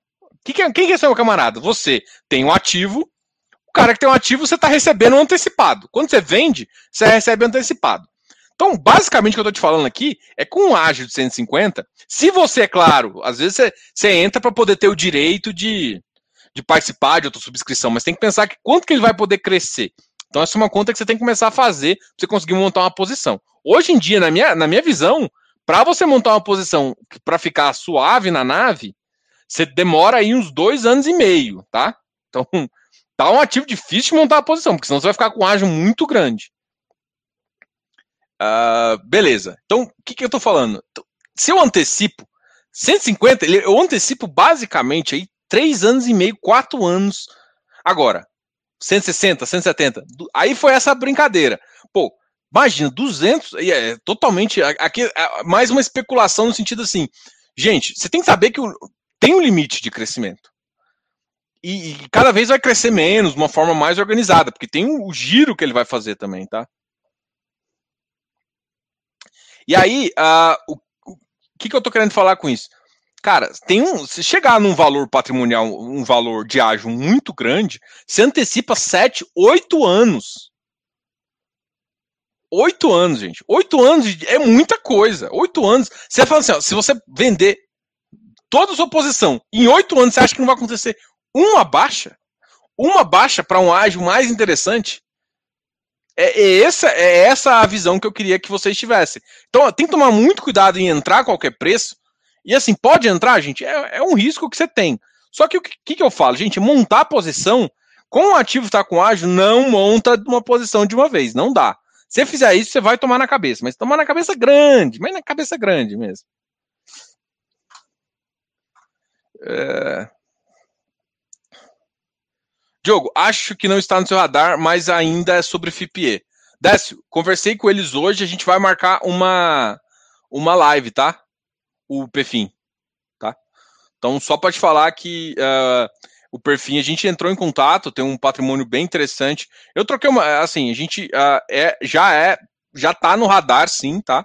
[0.43, 1.59] Que que é, quem que é seu camarada?
[1.59, 3.09] Você tem um ativo,
[3.67, 5.89] o cara que tem um ativo, você está recebendo antecipado.
[5.91, 8.07] Quando você vende, você recebe antecipado.
[8.55, 11.85] Então, basicamente, o que eu estou te falando aqui é com um ágio de 150,
[12.07, 16.01] se você, é claro, às vezes você, você entra para poder ter o direito de,
[16.55, 19.39] de participar de outra subscrição, mas tem que pensar que quanto que ele vai poder
[19.39, 19.91] crescer.
[20.29, 22.53] Então, essa é uma conta que você tem que começar a fazer para você conseguir
[22.53, 23.39] montar uma posição.
[23.63, 25.29] Hoje em dia, na minha, na minha visão,
[25.65, 26.95] para você montar uma posição
[27.25, 28.95] para ficar suave na nave,
[29.47, 31.95] você demora aí uns dois anos e meio, tá?
[32.29, 32.47] Então,
[33.17, 35.47] tá um ativo difícil de montar a posição, porque senão você vai ficar com um
[35.47, 36.51] ágio muito grande.
[38.41, 39.57] Uh, beleza.
[39.65, 40.83] Então, o que, que eu tô falando?
[41.37, 42.27] Se eu antecipo
[42.73, 47.27] 150, eu antecipo basicamente aí três anos e meio, quatro anos.
[47.83, 48.25] Agora,
[48.81, 50.03] 160, 170.
[50.33, 51.59] Aí foi essa brincadeira.
[51.93, 52.11] Pô,
[52.53, 54.61] imagina, 200, é totalmente.
[54.61, 57.07] Aqui, é mais uma especulação no sentido assim.
[57.57, 58.59] Gente, você tem que saber que
[59.19, 60.49] tem um limite de crescimento.
[61.63, 65.11] E, e, cada vez vai crescer menos, de uma forma mais organizada, porque tem o
[65.11, 66.67] giro que ele vai fazer também, tá?
[69.67, 70.75] E aí, uh, o,
[71.11, 71.17] o
[71.59, 72.69] que, que eu tô querendo falar com isso?
[73.21, 78.21] Cara, tem um, se chegar num valor patrimonial, um valor de ágio muito grande, você
[78.21, 80.51] antecipa 7, 8 anos.
[82.51, 83.43] Oito anos, gente.
[83.47, 85.27] Oito anos é muita coisa.
[85.33, 85.89] Oito anos.
[86.07, 87.57] Você fala assim, ó, se você vender
[88.49, 89.41] toda a sua posição.
[89.51, 90.95] Em oito anos, você acha que não vai acontecer
[91.35, 92.15] uma baixa?
[92.77, 95.01] Uma baixa para um ágio mais interessante?
[96.17, 99.21] É, é, essa, é essa a visão que eu queria que vocês tivessem.
[99.49, 101.95] Então, tem que tomar muito cuidado em entrar a qualquer preço.
[102.45, 104.99] E assim, pode entrar, gente, é, é um risco que você tem.
[105.31, 106.59] Só que o que, que eu falo, gente?
[106.59, 107.69] Montar a posição
[108.09, 111.77] Com o ativo está com ágio, não monta uma posição de uma vez, não dá.
[112.07, 115.21] Se fizer isso, você vai tomar na cabeça, mas tomar na cabeça grande, mas na
[115.21, 116.25] cabeça grande mesmo.
[119.41, 120.09] É...
[122.85, 126.23] Diogo, acho que não está no seu radar, mas ainda é sobre FIPE.
[126.61, 129.79] Décio, conversei com eles hoje, a gente vai marcar uma,
[130.29, 131.19] uma live, tá?
[131.89, 132.51] O Pefim,
[133.17, 133.35] tá?
[133.97, 135.89] Então, só para te falar que uh,
[136.31, 139.47] o Perfim, a gente entrou em contato, tem um patrimônio bem interessante.
[139.73, 142.37] Eu troquei uma, assim, a gente uh, é, já é,
[142.71, 144.23] já tá no radar, sim, tá?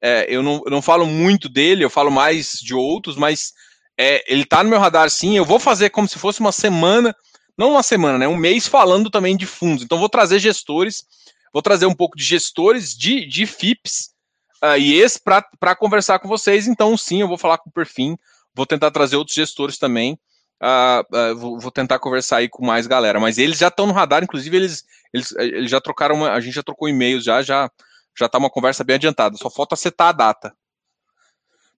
[0.00, 3.52] É, eu, não, eu não falo muito dele, eu falo mais de outros, mas
[3.98, 5.36] é, ele tá no meu radar, sim.
[5.36, 7.14] Eu vou fazer como se fosse uma semana
[7.60, 8.26] não uma semana, né?
[8.26, 9.84] Um mês falando também de fundos.
[9.84, 11.04] Então, vou trazer gestores,
[11.52, 14.14] vou trazer um pouco de gestores de, de FIPS
[14.64, 16.66] uh, e esse para conversar com vocês.
[16.66, 18.16] Então, sim, eu vou falar com o Perfim,
[18.54, 20.18] vou tentar trazer outros gestores também.
[20.62, 23.92] Uh, uh, vou, vou, tentar conversar aí com mais galera, mas eles já estão no
[23.92, 27.70] radar, inclusive eles, eles, eles já trocaram, uma, a gente já trocou e-mails, já, já,
[28.18, 30.54] já tá uma conversa bem adiantada, só falta setar a data.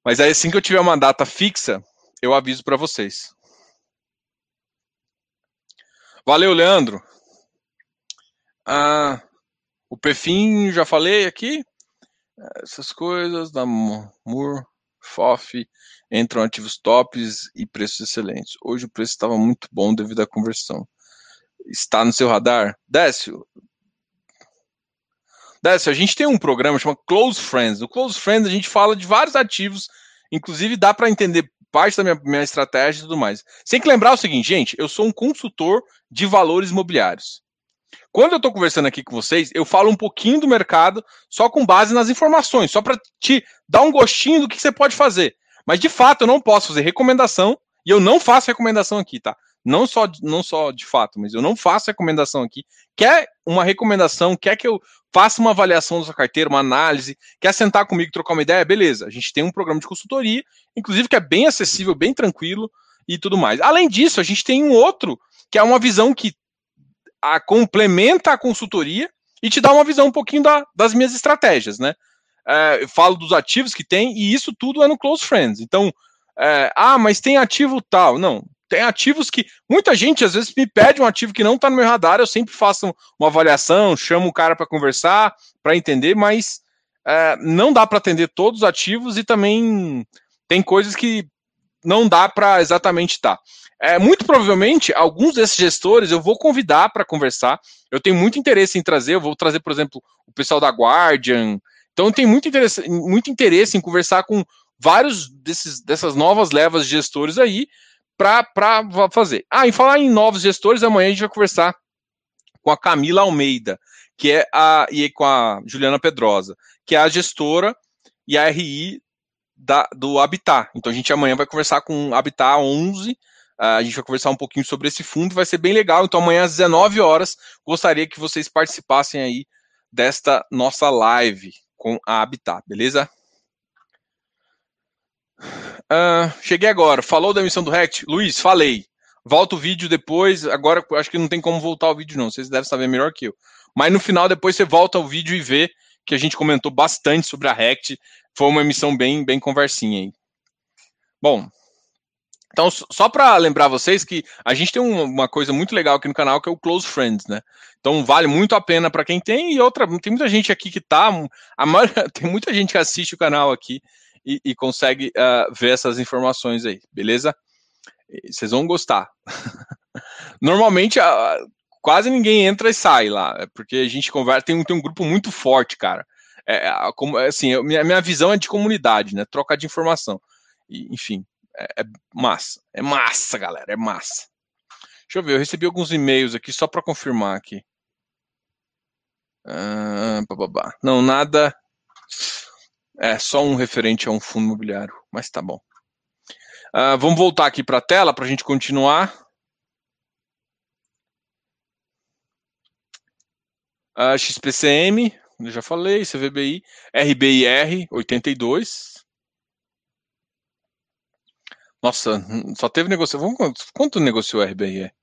[0.05, 1.83] Mas aí assim que eu tiver uma data fixa,
[2.21, 3.33] eu aviso para vocês.
[6.25, 7.03] Valeu, Leandro.
[8.65, 9.21] Ah,
[9.91, 11.65] o Perfim, já falei aqui.
[12.63, 14.65] Essas coisas da Mur,
[15.03, 15.69] FOF,
[16.13, 18.55] entram ativos tops e preços excelentes.
[18.63, 20.87] Hoje o preço estava muito bom devido à conversão.
[21.67, 22.79] Está no seu radar?
[22.87, 23.45] Décio.
[25.61, 27.81] Décio, a gente tem um programa chamado Close Friends.
[27.81, 29.89] No Close Friends a gente fala de vários ativos,
[30.31, 33.43] inclusive dá para entender parte da minha, minha estratégia e tudo mais.
[33.65, 37.43] Sem que lembrar o seguinte, gente, eu sou um consultor de valores imobiliários.
[38.13, 41.65] Quando eu estou conversando aqui com vocês, eu falo um pouquinho do mercado só com
[41.65, 45.35] base nas informações, só para te dar um gostinho do que você pode fazer.
[45.67, 49.37] Mas de fato, eu não posso fazer recomendação e eu não faço recomendação aqui, tá?
[49.65, 52.65] Não só, não só de fato, mas eu não faço recomendação aqui.
[52.97, 54.81] Quer uma recomendação, quer que eu
[55.15, 58.65] faça uma avaliação da sua carteira, uma análise, quer sentar comigo trocar uma ideia?
[58.65, 60.43] Beleza, a gente tem um programa de consultoria,
[60.77, 62.71] inclusive que é bem acessível, bem tranquilo
[63.07, 63.61] e tudo mais.
[63.61, 65.19] Além disso, a gente tem um outro
[65.51, 66.35] que é uma visão que
[67.21, 69.09] a, complementa a consultoria
[69.43, 71.95] e te dá uma visão um pouquinho da, das minhas estratégias, né?
[72.47, 75.61] É, eu falo dos ativos que tem e isso tudo é no Close Friends.
[75.61, 75.93] Então,
[76.39, 78.19] é, ah, mas tem ativo tal.
[78.19, 81.69] Não, tem ativos que muita gente às vezes me pede um ativo que não está
[81.69, 86.17] no meu radar, eu sempre faço uma avaliação, chamo o cara para conversar, para entender,
[86.17, 86.61] mas
[87.07, 90.07] é, não dá para atender todos os ativos e também
[90.49, 91.27] tem coisas que
[91.85, 93.37] não dá para exatamente estar.
[93.37, 93.43] Tá.
[93.79, 97.61] É, muito provavelmente, alguns desses gestores eu vou convidar para conversar.
[97.91, 101.59] Eu tenho muito interesse em trazer, eu vou trazer, por exemplo, o pessoal da Guardian.
[101.93, 104.43] Então, eu tenho muito interesse, muito interesse em conversar com
[104.79, 107.67] vários desses, dessas novas levas de gestores aí,
[108.55, 109.45] para fazer.
[109.51, 111.75] Ah, em falar em novos gestores, amanhã a gente vai conversar
[112.63, 113.79] com a Camila Almeida,
[114.17, 116.57] que é a e com a Juliana Pedrosa,
[116.87, 117.75] que é a gestora
[118.27, 119.03] e a RI
[119.57, 120.71] da, do Habitat.
[120.75, 123.17] Então a gente amanhã vai conversar com o Habitat 11,
[123.59, 126.05] a gente vai conversar um pouquinho sobre esse fundo, vai ser bem legal.
[126.05, 129.47] Então amanhã às 19 horas, gostaria que vocês participassem aí
[129.91, 133.09] desta nossa live com a Habitat, beleza?
[135.93, 137.03] Uh, cheguei agora.
[137.03, 138.07] Falou da emissão do RECT?
[138.09, 138.87] Luiz, falei.
[139.23, 140.47] Volta o vídeo depois.
[140.47, 142.31] Agora acho que não tem como voltar o vídeo, não.
[142.31, 143.35] Vocês devem saber melhor que eu.
[143.77, 145.71] Mas no final, depois você volta o vídeo e vê
[146.07, 147.99] que a gente comentou bastante sobre a RECT.
[148.35, 150.13] Foi uma emissão bem, bem conversinha aí.
[151.21, 151.47] Bom,
[152.53, 156.15] então, só para lembrar vocês que a gente tem uma coisa muito legal aqui no
[156.15, 157.41] canal que é o Close Friends, né?
[157.81, 160.81] Então vale muito a pena para quem tem e outra, tem muita gente aqui que
[160.81, 161.11] tá,
[161.57, 163.81] a maioria, tem muita gente que assiste o canal aqui
[164.25, 167.35] e, e consegue uh, ver essas informações aí, beleza?
[168.31, 169.09] Vocês vão gostar.
[170.41, 171.51] Normalmente, uh,
[171.81, 175.05] quase ninguém entra e sai lá, é porque a gente conversa, tem, tem um grupo
[175.05, 176.07] muito forte, cara.
[176.47, 179.25] É, como, assim, minha, minha visão é de comunidade, né?
[179.25, 180.21] Troca de informação.
[180.69, 181.25] E, enfim,
[181.57, 182.61] é, é massa.
[182.73, 184.27] É massa, galera, é massa.
[185.03, 187.63] Deixa eu ver, eu recebi alguns e-mails aqui só para confirmar aqui.
[189.47, 190.23] Ah,
[190.83, 191.55] Não, nada.
[193.03, 195.59] É só um referente a um fundo imobiliário, mas tá bom.
[196.73, 199.13] Uh, vamos voltar aqui para a tela para a gente continuar.
[203.99, 206.63] Uh, XPCM, eu já falei, CVBI,
[206.95, 209.05] RBIR 82.
[211.83, 212.25] Nossa,
[212.57, 213.35] só teve negociação.
[213.75, 214.95] Quanto negociou a RBIR?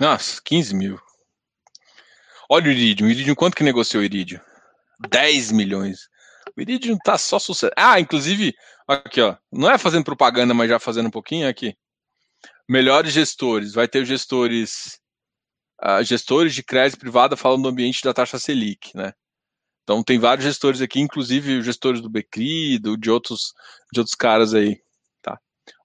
[0.00, 0.98] Nossa, 15 mil.
[2.48, 3.08] Olha o Iridium.
[3.08, 4.40] Iridium, quanto que negociou o Iridium?
[5.10, 6.08] 10 milhões.
[6.56, 7.72] O Iridium tá só sucesso.
[7.76, 8.54] Ah, inclusive,
[8.88, 9.36] aqui, ó.
[9.52, 11.76] Não é fazendo propaganda, mas já fazendo um pouquinho aqui.
[12.66, 13.74] Melhores gestores.
[13.74, 14.98] Vai ter gestores.
[15.82, 19.12] Uh, gestores de crédito privado falando do ambiente da taxa Selic, né?
[19.82, 23.54] Então tem vários gestores aqui, inclusive os gestores do Becri, do, de outros
[23.92, 24.78] de outros caras aí?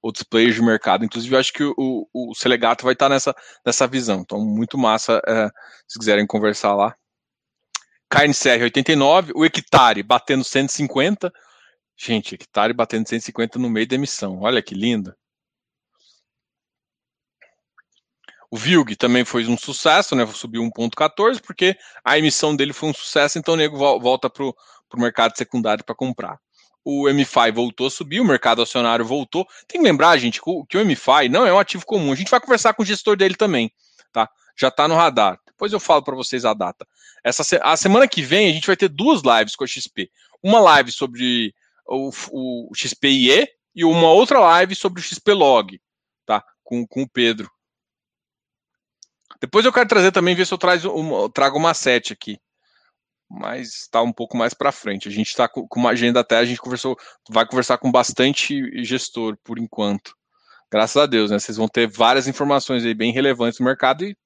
[0.02, 1.06] Outros players de mercado.
[1.06, 4.22] Inclusive, eu acho que o, o Selegato vai estar nessa, nessa visão.
[4.22, 5.50] Então, muito massa é,
[5.88, 6.96] se quiserem conversar lá.
[8.10, 11.32] KNCR 89, o hectare batendo 150.
[11.98, 14.42] Gente, hectare batendo 150 no meio da emissão.
[14.42, 15.16] Olha que lindo.
[18.52, 20.26] O Vilg também foi um sucesso, né?
[20.28, 24.56] Subiu 1,14, porque a emissão dele foi um sucesso, então o nego volta para o
[24.96, 26.40] mercado secundário para comprar.
[26.86, 29.48] O MFI voltou a subir, o mercado acionário voltou.
[29.68, 32.14] Tem que lembrar, gente, que o MFI não é um ativo comum.
[32.14, 33.72] A gente vai conversar com o gestor dele também,
[34.14, 34.30] tá?
[34.56, 35.40] Já está no radar.
[35.48, 36.88] Depois eu falo para vocês a data.
[37.24, 40.12] Essa a semana que vem a gente vai ter duas lives com a XP.
[40.44, 41.56] Uma live sobre
[41.88, 45.82] o, o XPIE e uma outra live sobre o XP Log,
[46.26, 46.44] tá?
[46.64, 47.50] Com, com o Pedro.
[49.42, 52.38] Depois eu quero trazer também, ver se eu trago uma, trago uma sete aqui.
[53.38, 55.08] Mas está um pouco mais para frente.
[55.08, 56.98] A gente está com, uma agenda até, a gente conversou,
[57.30, 60.16] vai conversar com bastante gestor por enquanto.
[60.72, 61.40] Graças a Deus, né?
[61.40, 64.18] Vocês vão ter várias informações aí bem relevantes no mercado e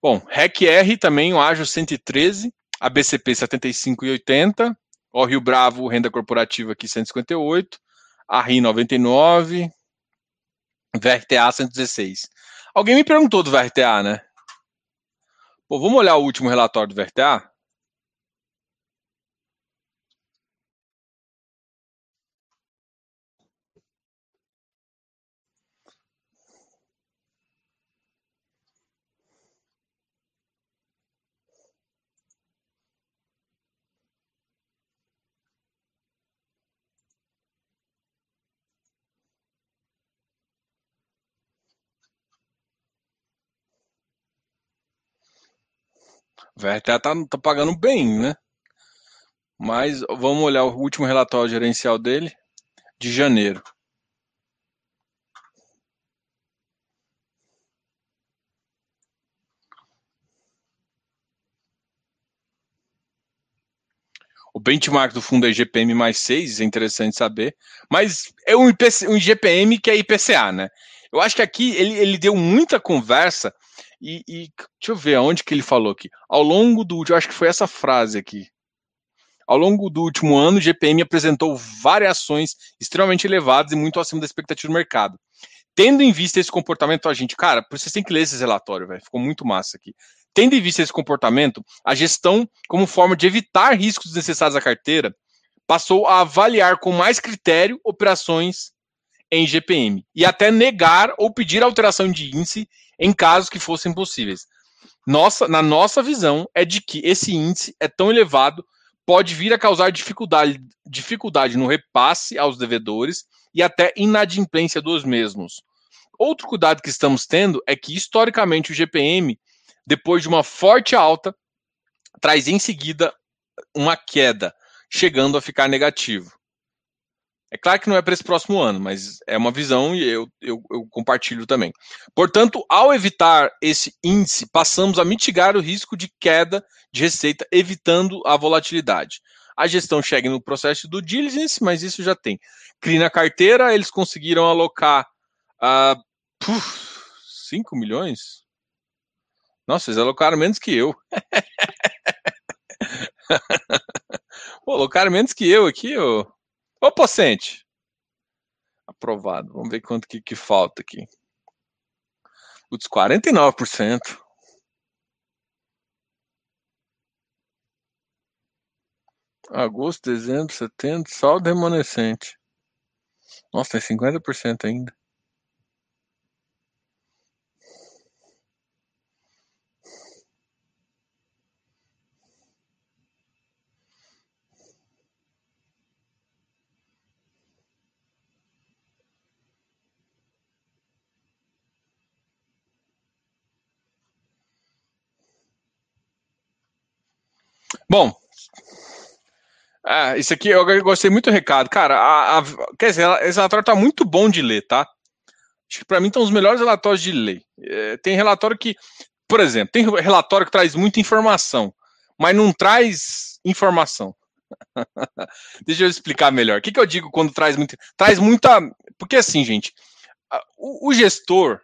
[0.00, 4.76] Bom, REC-R também, o Ágio 113, a BCP 75,80,
[5.12, 7.78] o Rio Bravo, renda corporativa aqui 158,
[8.28, 9.70] a RI 99,
[10.94, 12.28] VRTA 116.
[12.74, 14.20] Alguém me perguntou do VRTA, né?
[15.68, 17.50] Pô, vamos olhar o último relatório do VRTA?
[46.56, 48.34] VRTA tá, tá pagando bem, né?
[49.58, 52.32] Mas vamos olhar o último relatório gerencial dele,
[52.98, 53.62] de janeiro.
[64.54, 67.54] O benchmark do fundo é IGPM mais 6, é interessante saber.
[67.90, 70.70] Mas é um, IPC, um IGPM que é IPCA, né?
[71.12, 73.52] Eu acho que aqui ele, ele deu muita conversa
[74.00, 76.10] e, e, deixa eu ver aonde que ele falou aqui.
[76.28, 78.46] Ao longo do, eu acho que foi essa frase aqui.
[79.46, 84.26] Ao longo do último ano, o GPM apresentou variações extremamente elevadas e muito acima da
[84.26, 85.18] expectativa do mercado.
[85.74, 89.04] Tendo em vista esse comportamento, a gente, cara, vocês têm que ler esse relatório, velho.
[89.04, 89.94] Ficou muito massa aqui.
[90.34, 95.14] Tendo em vista esse comportamento, a gestão, como forma de evitar riscos desnecessários à carteira,
[95.66, 98.72] passou a avaliar com mais critério operações
[99.30, 102.68] em GPM e até negar ou pedir alteração de índice
[102.98, 104.46] em casos que fossem possíveis.
[105.06, 108.66] Nossa, na nossa visão, é de que esse índice é tão elevado,
[109.04, 113.24] pode vir a causar dificuldade, dificuldade no repasse aos devedores
[113.54, 115.62] e até inadimplência dos mesmos.
[116.18, 119.38] Outro cuidado que estamos tendo é que, historicamente, o GPM,
[119.86, 121.34] depois de uma forte alta,
[122.20, 123.14] traz em seguida
[123.74, 124.54] uma queda,
[124.90, 126.32] chegando a ficar negativo.
[127.50, 130.28] É claro que não é para esse próximo ano, mas é uma visão e eu,
[130.40, 131.72] eu, eu, compartilho também.
[132.14, 138.20] Portanto, ao evitar esse índice, passamos a mitigar o risco de queda de receita, evitando
[138.26, 139.20] a volatilidade.
[139.56, 142.38] A gestão chega no processo do diligence, mas isso já tem.
[142.80, 145.06] CRI na carteira, eles conseguiram alocar
[145.62, 145.96] uh,
[146.38, 147.00] puf,
[147.48, 148.44] 5 milhões?
[149.66, 150.94] Nossa, eles alocaram menos que eu.
[154.64, 156.26] Pô, alocaram menos que eu aqui, ô.
[156.86, 157.66] Ô, Pocente.
[158.86, 159.52] Aprovado.
[159.52, 161.04] Vamos ver quanto que, que falta aqui.
[162.70, 163.98] Putz, 49%.
[169.50, 172.38] Agosto, dezembro, setembro, saldo remanescente.
[173.52, 174.96] Nossa, tem 50% ainda.
[197.88, 198.12] Bom,
[199.88, 201.70] ah, isso aqui eu gostei muito do recado.
[201.70, 202.42] Cara, a, a,
[202.76, 204.80] quer dizer, esse relatório tá muito bom de ler, tá?
[204.80, 207.42] Acho que para mim estão os melhores relatórios de ler.
[207.60, 208.74] É, tem relatório que,
[209.28, 211.72] por exemplo, tem relatório que traz muita informação,
[212.18, 214.12] mas não traz informação.
[215.64, 216.58] Deixa eu explicar melhor.
[216.58, 217.76] O que, que eu digo quando traz muito.
[217.96, 218.60] Traz muita.
[218.98, 219.72] Porque assim, gente,
[220.56, 221.60] o, o gestor,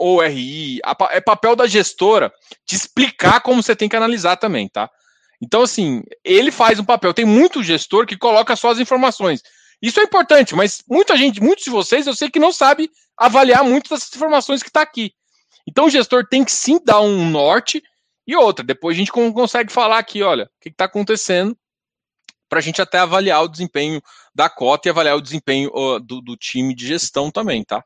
[0.00, 0.80] ou RI,
[1.10, 2.32] é papel da gestora
[2.66, 4.90] de explicar como você tem que analisar também, tá?
[5.42, 7.12] Então, assim, ele faz um papel.
[7.12, 9.42] Tem muito gestor que coloca só as informações.
[9.80, 13.62] Isso é importante, mas muita gente, muitos de vocês, eu sei que não sabe avaliar
[13.62, 15.12] muitas dessas informações que está aqui.
[15.66, 17.82] Então, o gestor tem que sim dar um norte
[18.26, 18.64] e outra.
[18.64, 21.56] Depois a gente consegue falar aqui, olha, o que está acontecendo,
[22.48, 24.02] para a gente até avaliar o desempenho
[24.34, 25.70] da cota e avaliar o desempenho
[26.00, 27.84] do, do time de gestão também, tá?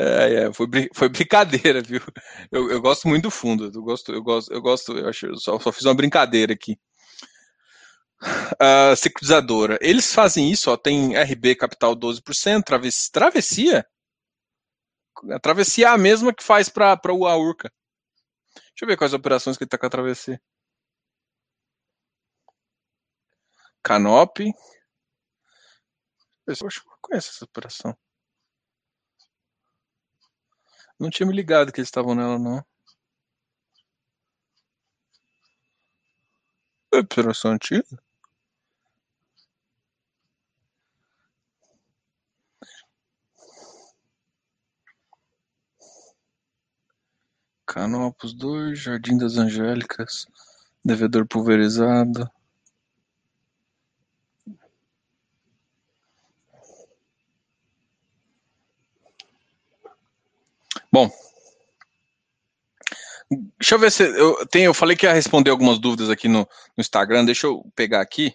[0.00, 2.00] É, é, foi, foi brincadeira, viu?
[2.52, 3.64] Eu, eu, gosto muito do fundo.
[3.74, 6.78] Eu gosto, eu gosto, eu gosto, eu acho, eu só, só fiz uma brincadeira aqui.
[8.22, 9.76] Uh, securitizadora.
[9.80, 13.10] Eles fazem isso, ó, tem RB capital 12%, travessia.
[13.12, 13.86] Travessia?
[15.32, 17.72] A travessia é a mesma que faz para o AURCA.
[18.54, 20.40] Deixa eu ver quais operações que ele está com a travessia.
[23.82, 24.38] Canop.
[26.46, 27.96] Eu acho que eu conheço essa operação.
[30.98, 32.64] Não tinha me ligado que eles estavam nela, não.
[36.92, 37.84] É operação antiga?
[47.66, 50.26] Canopus 2, Jardim das Angélicas,
[50.84, 52.28] Devedor Pulverizado.
[60.98, 61.10] Bom,
[63.56, 64.66] deixa eu ver se eu tenho.
[64.66, 67.24] Eu falei que ia responder algumas dúvidas aqui no, no Instagram.
[67.24, 68.34] Deixa eu pegar aqui.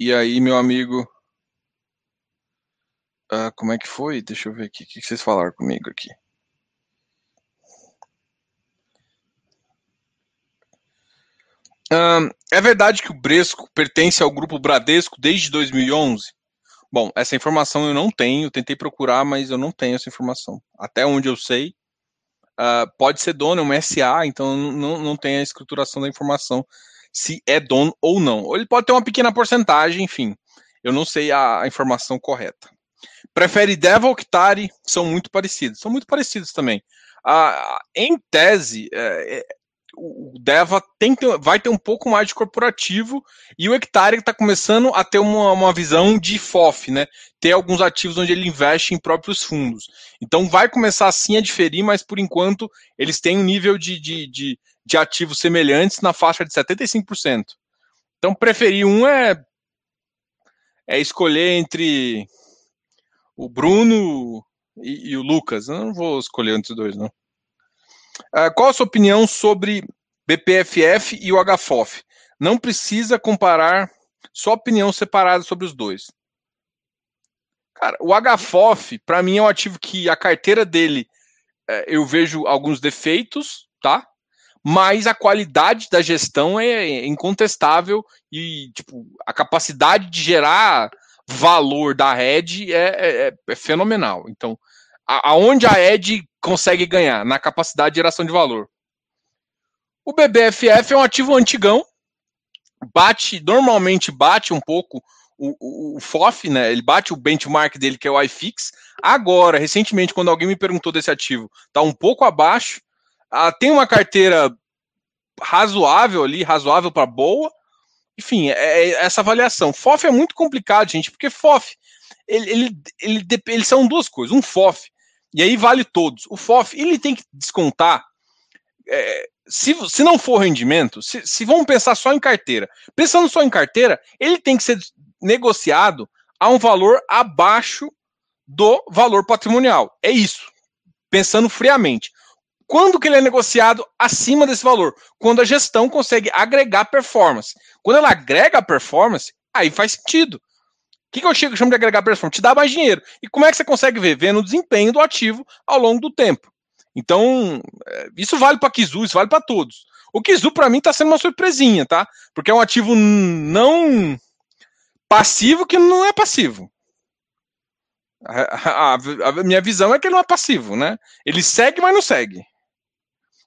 [0.00, 1.02] E aí, meu amigo.
[3.32, 4.20] Uh, como é que foi?
[4.22, 4.82] Deixa eu ver aqui.
[4.84, 6.08] O que vocês falaram comigo aqui?
[11.92, 16.35] Uh, é verdade que o Bresco pertence ao grupo Bradesco desde 2011?
[16.96, 20.62] Bom, essa informação eu não tenho, tentei procurar, mas eu não tenho essa informação.
[20.78, 21.74] Até onde eu sei,
[22.58, 26.66] uh, pode ser dono, é uma SA, então não, não tem a escrituração da informação
[27.12, 28.44] se é dono ou não.
[28.44, 30.34] Ou ele pode ter uma pequena porcentagem, enfim.
[30.82, 32.70] Eu não sei a, a informação correta.
[33.34, 34.70] Prefere Devil ou Kitari?
[34.82, 35.80] São muito parecidos.
[35.80, 36.82] São muito parecidos também.
[37.28, 39.46] Uh, em tese, é,
[39.96, 43.24] o Deva tem vai ter um pouco mais de corporativo
[43.58, 47.06] e o Hectare está começando a ter uma, uma visão de FOF, né?
[47.40, 49.88] Ter alguns ativos onde ele investe em próprios fundos.
[50.20, 54.26] Então vai começar assim a diferir, mas por enquanto eles têm um nível de, de,
[54.26, 57.44] de, de ativos semelhantes na faixa de 75%.
[58.18, 59.42] Então preferir um é,
[60.86, 62.28] é escolher entre
[63.34, 64.44] o Bruno
[64.82, 65.68] e, e o Lucas.
[65.68, 67.10] Eu não vou escolher entre os dois, não.
[68.34, 69.84] Uh, qual a sua opinião sobre
[70.26, 72.02] BPFF e o HFOF?
[72.38, 73.90] Não precisa comparar
[74.32, 76.10] só opinião separada sobre os dois.
[77.74, 81.06] Cara, o HFOF, para mim, é um ativo que a carteira dele
[81.68, 84.06] é, eu vejo alguns defeitos, tá?
[84.64, 90.90] Mas a qualidade da gestão é incontestável e tipo, a capacidade de gerar
[91.28, 94.24] valor da rede é, é, é fenomenal.
[94.28, 94.58] Então,
[95.06, 97.24] aonde a Ed consegue ganhar?
[97.24, 98.68] Na capacidade de geração de valor.
[100.04, 101.84] O BBFF é um ativo antigão,
[102.94, 105.02] bate, normalmente bate um pouco
[105.38, 106.72] o, o, o, FOF, né?
[106.72, 108.72] Ele bate o benchmark dele, que é o iFix.
[109.02, 112.80] Agora, recentemente, quando alguém me perguntou desse ativo, tá um pouco abaixo.
[113.30, 114.50] Ah, tem uma carteira
[115.42, 117.52] razoável ali, razoável para boa.
[118.18, 119.72] Enfim, é, é, essa avaliação.
[119.72, 121.76] FOF é muito complicado, gente, porque FOF,
[122.26, 124.34] ele, ele, ele, eles são duas coisas.
[124.34, 124.88] Um FOF
[125.34, 126.24] e aí vale todos.
[126.28, 128.04] O FOF, ele tem que descontar.
[128.88, 133.42] É, se, se não for rendimento, se, se vamos pensar só em carteira, pensando só
[133.42, 134.78] em carteira, ele tem que ser
[135.20, 136.08] negociado
[136.38, 137.90] a um valor abaixo
[138.46, 139.96] do valor patrimonial.
[140.02, 140.50] É isso.
[141.10, 142.10] Pensando friamente.
[142.66, 144.94] Quando que ele é negociado acima desse valor?
[145.18, 147.54] Quando a gestão consegue agregar performance.
[147.82, 150.40] Quando ela agrega performance, aí faz sentido
[151.10, 152.36] que, que eu chamo de agregar performance?
[152.36, 153.02] Te dá mais dinheiro.
[153.22, 154.16] E como é que você consegue ver?
[154.16, 156.52] Vendo o desempenho do ativo ao longo do tempo.
[156.94, 159.86] Então, é, isso vale para Kizu, isso vale para todos.
[160.12, 162.08] O Kizu, para mim, está sendo uma surpresinha, tá?
[162.34, 164.18] Porque é um ativo não
[165.08, 166.70] passivo que não é passivo.
[168.24, 170.96] A, a, a, minha visão é que ele não é passivo, né?
[171.24, 172.42] Ele segue, mas não segue.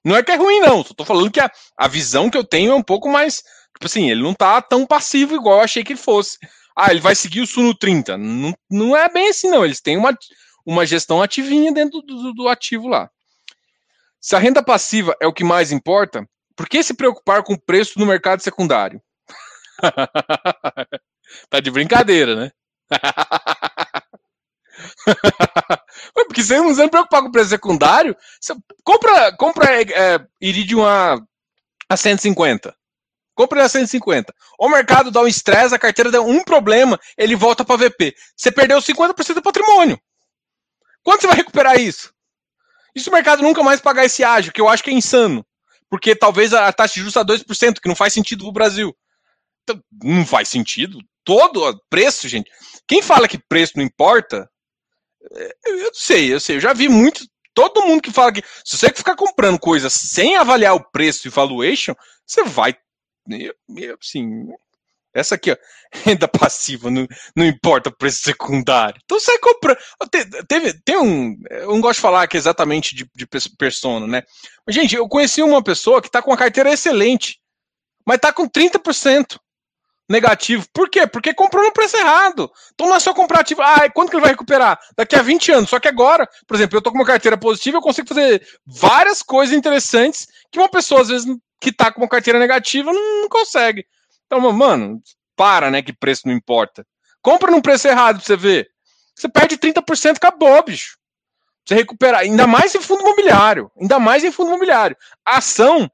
[0.04, 0.82] Não é que é ruim, não.
[0.82, 3.42] Só tô falando que a, a visão que eu tenho é um pouco mais.
[3.74, 6.38] Tipo assim, ele não tá tão passivo igual eu achei que ele fosse.
[6.82, 8.16] Ah, ele vai seguir o Suno 30.
[8.16, 9.62] Não, não é bem assim, não.
[9.62, 10.16] Eles têm uma,
[10.64, 13.10] uma gestão ativinha dentro do, do, do ativo lá.
[14.18, 16.26] Se a renda passiva é o que mais importa,
[16.56, 18.98] por que se preocupar com o preço no mercado secundário?
[21.50, 22.50] tá de brincadeira, né?
[26.14, 28.16] Porque você não se preocupar com o preço secundário,
[28.82, 31.20] compra, compra é, é, Iridium a,
[31.88, 32.74] a 150.
[33.34, 34.34] Compra a 150.
[34.58, 38.14] O mercado dá um estresse, a carteira dá um problema, ele volta para VP.
[38.36, 39.98] Você perdeu 50% do patrimônio.
[41.02, 42.12] Quando você vai recuperar isso?
[42.94, 45.46] Isso o mercado nunca mais pagar esse ágio, que eu acho que é insano.
[45.88, 48.96] Porque talvez a taxa de juros a 2%, que não faz sentido pro Brasil.
[49.62, 50.98] Então, não faz sentido.
[51.24, 52.50] Todo preço, gente.
[52.86, 54.50] Quem fala que preço não importa,
[55.32, 56.56] é, eu sei, eu sei.
[56.56, 57.24] Eu já vi muito.
[57.54, 61.30] Todo mundo que fala que se você ficar comprando coisas sem avaliar o preço e
[61.30, 61.94] valuation,
[62.26, 62.76] você vai.
[64.00, 64.48] Assim,
[65.12, 65.56] essa aqui, ó,
[65.92, 69.00] renda passiva, não, não importa o preço secundário.
[69.04, 69.78] Então você compra.
[70.48, 71.36] Teve, tem um.
[71.50, 73.26] Eu não gosto de falar aqui exatamente de, de
[73.58, 74.22] persona, né?
[74.66, 77.40] Mas, gente, eu conheci uma pessoa que está com uma carteira excelente,
[78.06, 79.38] mas está com 30%
[80.08, 80.66] negativo.
[80.72, 81.06] Por quê?
[81.06, 82.50] Porque comprou no preço errado.
[82.74, 83.62] Então não é só comprar ativo.
[83.62, 84.78] Ah, quando que ele vai recuperar?
[84.96, 85.70] Daqui a 20 anos.
[85.70, 89.22] Só que agora, por exemplo, eu tô com uma carteira positiva, eu consigo fazer várias
[89.22, 91.26] coisas interessantes que uma pessoa, às vezes,
[91.60, 93.86] que tá com uma carteira negativa, não, não consegue.
[94.26, 95.02] Então, mano,
[95.36, 95.82] para, né?
[95.82, 96.86] Que preço não importa.
[97.20, 98.70] Compra num preço errado pra você ver.
[99.14, 100.96] Você perde 30%, acabou, bicho.
[101.66, 102.20] Você recuperar.
[102.20, 103.70] Ainda mais em fundo imobiliário.
[103.78, 104.96] Ainda mais em fundo imobiliário.
[105.24, 105.90] A ação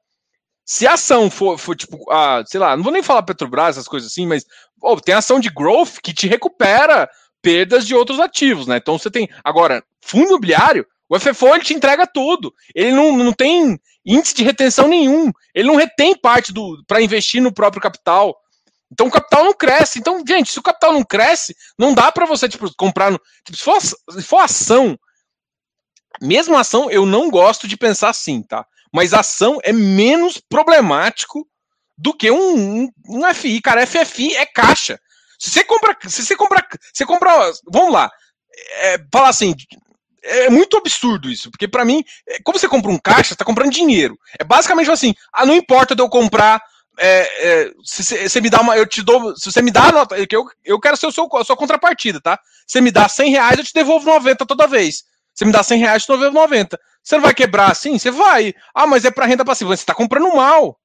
[0.67, 3.87] se a ação for, for tipo, ah, sei lá, não vou nem falar Petrobras, essas
[3.87, 4.45] coisas assim, mas
[4.81, 7.09] oh, tem ação de growth que te recupera
[7.41, 8.75] perdas de outros ativos, né?
[8.75, 9.29] Então você tem.
[9.45, 12.53] Agora, fundo imobiliário, o FFO ele te entrega tudo.
[12.75, 15.31] Ele não, não tem índice de retenção nenhum.
[15.53, 18.35] Ele não retém parte do para investir no próprio capital.
[18.91, 19.99] Então o capital não cresce.
[19.99, 23.19] Então, gente, se o capital não cresce, não dá para você tipo, comprar no.
[23.45, 24.97] Tipo, se, for, se for ação,
[26.21, 28.65] mesmo ação, eu não gosto de pensar assim, tá?
[28.93, 31.47] mas ação é menos problemático
[31.97, 33.61] do que um, um, um FI.
[33.61, 34.99] Cara, FFI é caixa.
[35.39, 38.09] Se você compra, se você compra, você compra, vamos lá,
[38.81, 39.53] é, assim,
[40.23, 43.45] é muito absurdo isso, porque para mim, é, como você compra um caixa, você tá
[43.45, 44.17] comprando dinheiro.
[44.39, 46.61] É basicamente assim, ah, não importa de eu comprar,
[46.99, 49.91] é, é, se você me dá uma, eu te dou, se você me dá,
[50.31, 52.39] eu, eu quero ser o seu, a sua contrapartida, tá?
[52.65, 55.03] Você me dá 100 reais, eu te devolvo 90 toda vez.
[55.33, 56.79] Você me dá 100 reais, eu te devolvo 90.
[57.03, 57.97] Você não vai quebrar assim?
[57.97, 58.53] Você vai.
[58.73, 59.75] Ah, mas é para renda passiva.
[59.75, 60.77] Você está comprando mal.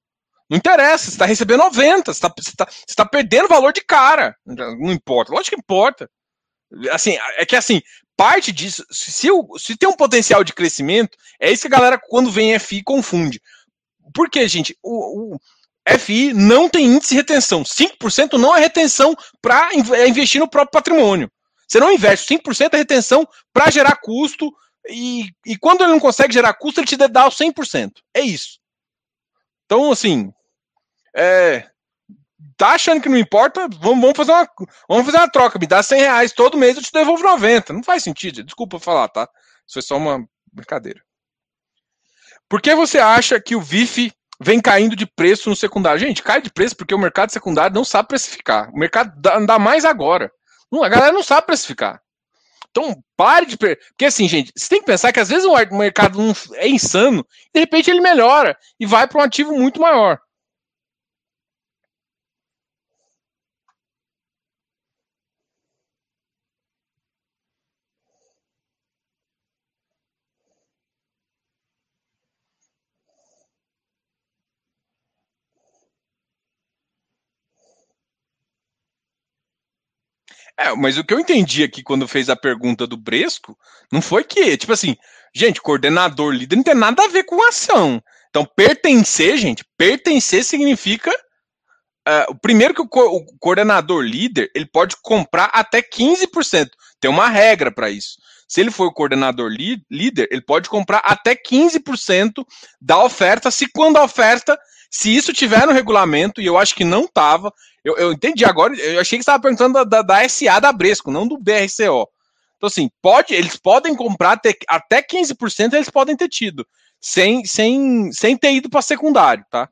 [0.49, 4.37] Não interessa, você está recebendo 90, você está tá, tá perdendo valor de cara.
[4.45, 5.33] Não importa.
[5.33, 6.11] Lógico que importa.
[6.91, 7.81] Assim, é que assim,
[8.17, 12.31] parte disso, se, se tem um potencial de crescimento, é isso que a galera, quando
[12.31, 13.41] vem FI, confunde.
[14.15, 14.77] Por quê, gente?
[14.83, 15.41] O, o
[15.99, 17.63] FI não tem índice de retenção.
[17.63, 21.31] 5% não é retenção para é investir no próprio patrimônio.
[21.67, 24.53] Você não investe 5% é retenção para gerar custo,
[24.89, 27.93] e, e quando ele não consegue gerar custo, ele te dá o 100%.
[28.15, 28.59] É isso.
[29.65, 30.33] Então, assim,
[31.17, 31.71] é,
[32.63, 33.69] tá achando que não importa?
[33.81, 34.49] Vamos, vamos, fazer uma,
[34.89, 35.59] vamos fazer uma troca.
[35.59, 37.73] Me dá 100 reais todo mês, eu te devolvo 90.
[37.73, 38.45] Não faz sentido.
[38.45, 39.29] Desculpa falar, tá?
[39.67, 41.01] Isso foi só uma brincadeira.
[42.49, 45.99] Por que você acha que o VIF vem caindo de preço no secundário?
[45.99, 48.71] Gente, cai de preço porque o mercado secundário não sabe precificar.
[48.71, 50.31] O mercado dá mais agora.
[50.73, 52.01] a galera não sabe precificar.
[52.71, 53.57] Então, pare de.
[53.57, 56.21] Porque assim, gente, você tem que pensar que às vezes o mercado
[56.55, 60.21] é insano, de repente ele melhora e vai para um ativo muito maior.
[80.59, 83.57] É, mas o que eu entendi aqui quando fez a pergunta do Bresco,
[83.91, 84.97] não foi que, tipo assim,
[85.35, 88.03] gente, coordenador líder não tem nada a ver com ação.
[88.29, 91.11] Então, pertencer, gente, pertencer significa.
[92.09, 96.71] Uh, primeiro que o, co o, coordenador líder, ele pode comprar até 15%.
[97.01, 98.17] Tem uma regra para isso.
[98.49, 102.45] Se ele for o coordenador líder, ele pode comprar até 15%
[102.81, 104.59] da oferta, se quando a oferta,
[104.91, 107.53] se isso tiver no regulamento, e eu acho que não estava,
[107.85, 110.73] eu, eu entendi agora, eu achei que você estava perguntando da, da, da, SA da
[110.73, 112.09] Bresco, não do BRCO.
[112.57, 116.67] Então, assim, pode, eles podem comprar até, até 15% eles podem ter tido,
[117.01, 119.69] sem, sem, sem ter ido para secundário, tá?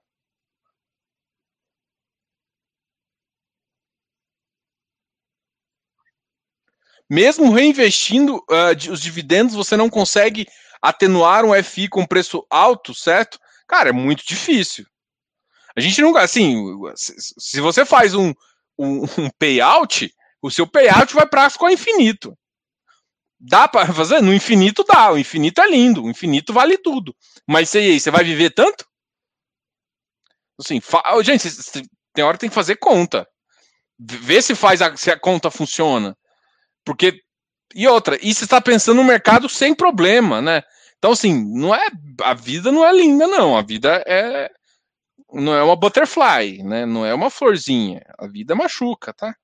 [7.09, 10.47] Mesmo reinvestindo uh, os dividendos, você não consegue
[10.81, 13.39] atenuar um FI com preço alto, certo?
[13.67, 14.87] Cara, é muito difícil.
[15.77, 16.57] A gente nunca, assim,
[16.97, 18.33] se você faz um,
[18.79, 20.13] um, um payout,
[20.43, 22.37] o seu payout vai para o infinito.
[23.39, 24.21] Dá para fazer?
[24.21, 25.13] No infinito dá.
[25.13, 26.05] O infinito é lindo.
[26.05, 27.15] O infinito vale tudo.
[27.49, 28.85] Mas e aí, você vai viver tanto?
[30.59, 30.81] Assim,
[31.23, 31.49] gente,
[32.13, 33.27] tem hora que tem que fazer conta.
[33.99, 36.17] Ver se faz a, se a conta funciona.
[36.85, 37.21] Porque
[37.75, 40.63] e outra, e você está pensando no mercado sem problema, né?
[40.99, 41.87] Então assim, não é
[42.23, 44.51] a vida não é linda não, a vida é
[45.33, 46.87] não é uma butterfly, né?
[46.87, 48.03] Não é uma florzinha.
[48.19, 49.35] A vida machuca, tá?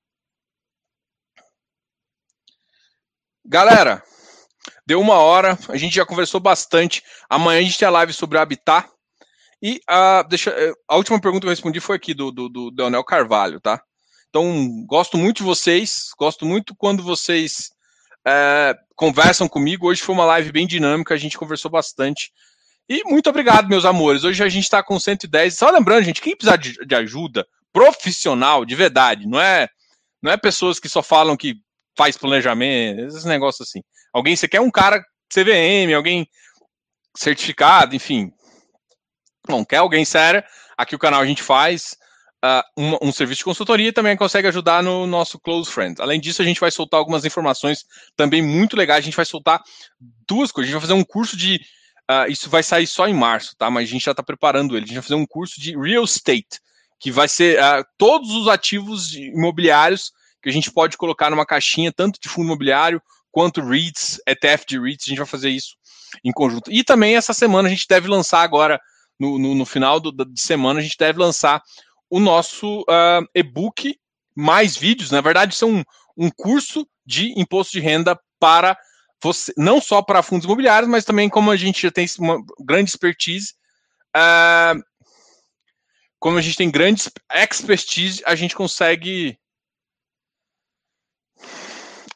[3.45, 4.03] Galera,
[4.85, 7.03] deu uma hora, a gente já conversou bastante.
[7.29, 8.89] Amanhã a gente tem a live sobre Habitat.
[9.63, 12.71] E a, deixa, eh, a última pergunta que eu respondi foi aqui do, do, do
[12.77, 13.83] Leonel Carvalho, tá?
[14.29, 17.71] Então, gosto muito de vocês, gosto muito quando vocês
[18.27, 19.87] é, conversam comigo.
[19.87, 22.33] Hoje foi uma live bem dinâmica, a gente conversou bastante.
[22.89, 24.23] E muito obrigado, meus amores.
[24.23, 25.57] Hoje a gente está com 110.
[25.57, 29.69] Só lembrando, gente, quem precisar de, de, ajuda profissional, de verdade, não é,
[30.23, 31.57] não é pessoas que só falam que
[31.97, 33.83] faz planejamento, esses negócios assim.
[34.13, 36.29] Alguém, você quer um cara CVM, alguém
[37.17, 38.31] certificado, enfim.
[39.47, 40.43] Bom, quer alguém sério?
[40.77, 41.97] Aqui o canal a gente faz
[42.45, 46.01] uh, um, um, serviço de consultoria e também consegue ajudar no nosso Close Friends.
[46.01, 47.85] Além disso, a gente vai soltar algumas informações
[48.17, 48.99] também muito legais.
[48.99, 49.63] A gente vai soltar
[50.29, 50.69] duas coisas.
[50.69, 51.61] A gente vai fazer um curso de.
[52.11, 53.69] Uh, isso vai sair só em março, tá?
[53.71, 54.85] Mas a gente já está preparando ele.
[54.85, 56.61] A gente vai fazer um curso de real estate,
[57.01, 61.93] que vai ser uh, todos os ativos imobiliários que a gente pode colocar numa caixinha,
[61.93, 63.03] tanto de fundo imobiliário
[63.33, 65.07] quanto REITs, ETF de REITs.
[65.07, 65.77] A gente vai fazer isso
[66.25, 66.71] em conjunto.
[66.71, 68.81] E também essa semana a gente deve lançar agora.
[69.19, 71.63] No, no, no final do, de semana, a gente deve lançar
[72.11, 73.99] o nosso uh, e-book
[74.35, 75.11] mais vídeos.
[75.11, 75.85] Na verdade, são um,
[76.17, 78.77] um curso de imposto de renda para
[79.23, 82.91] você, não só para fundos imobiliários, mas também como a gente já tem uma grande
[82.91, 83.55] expertise,
[84.17, 84.81] uh,
[86.19, 87.03] como a gente tem grande
[87.33, 89.39] expertise, a gente consegue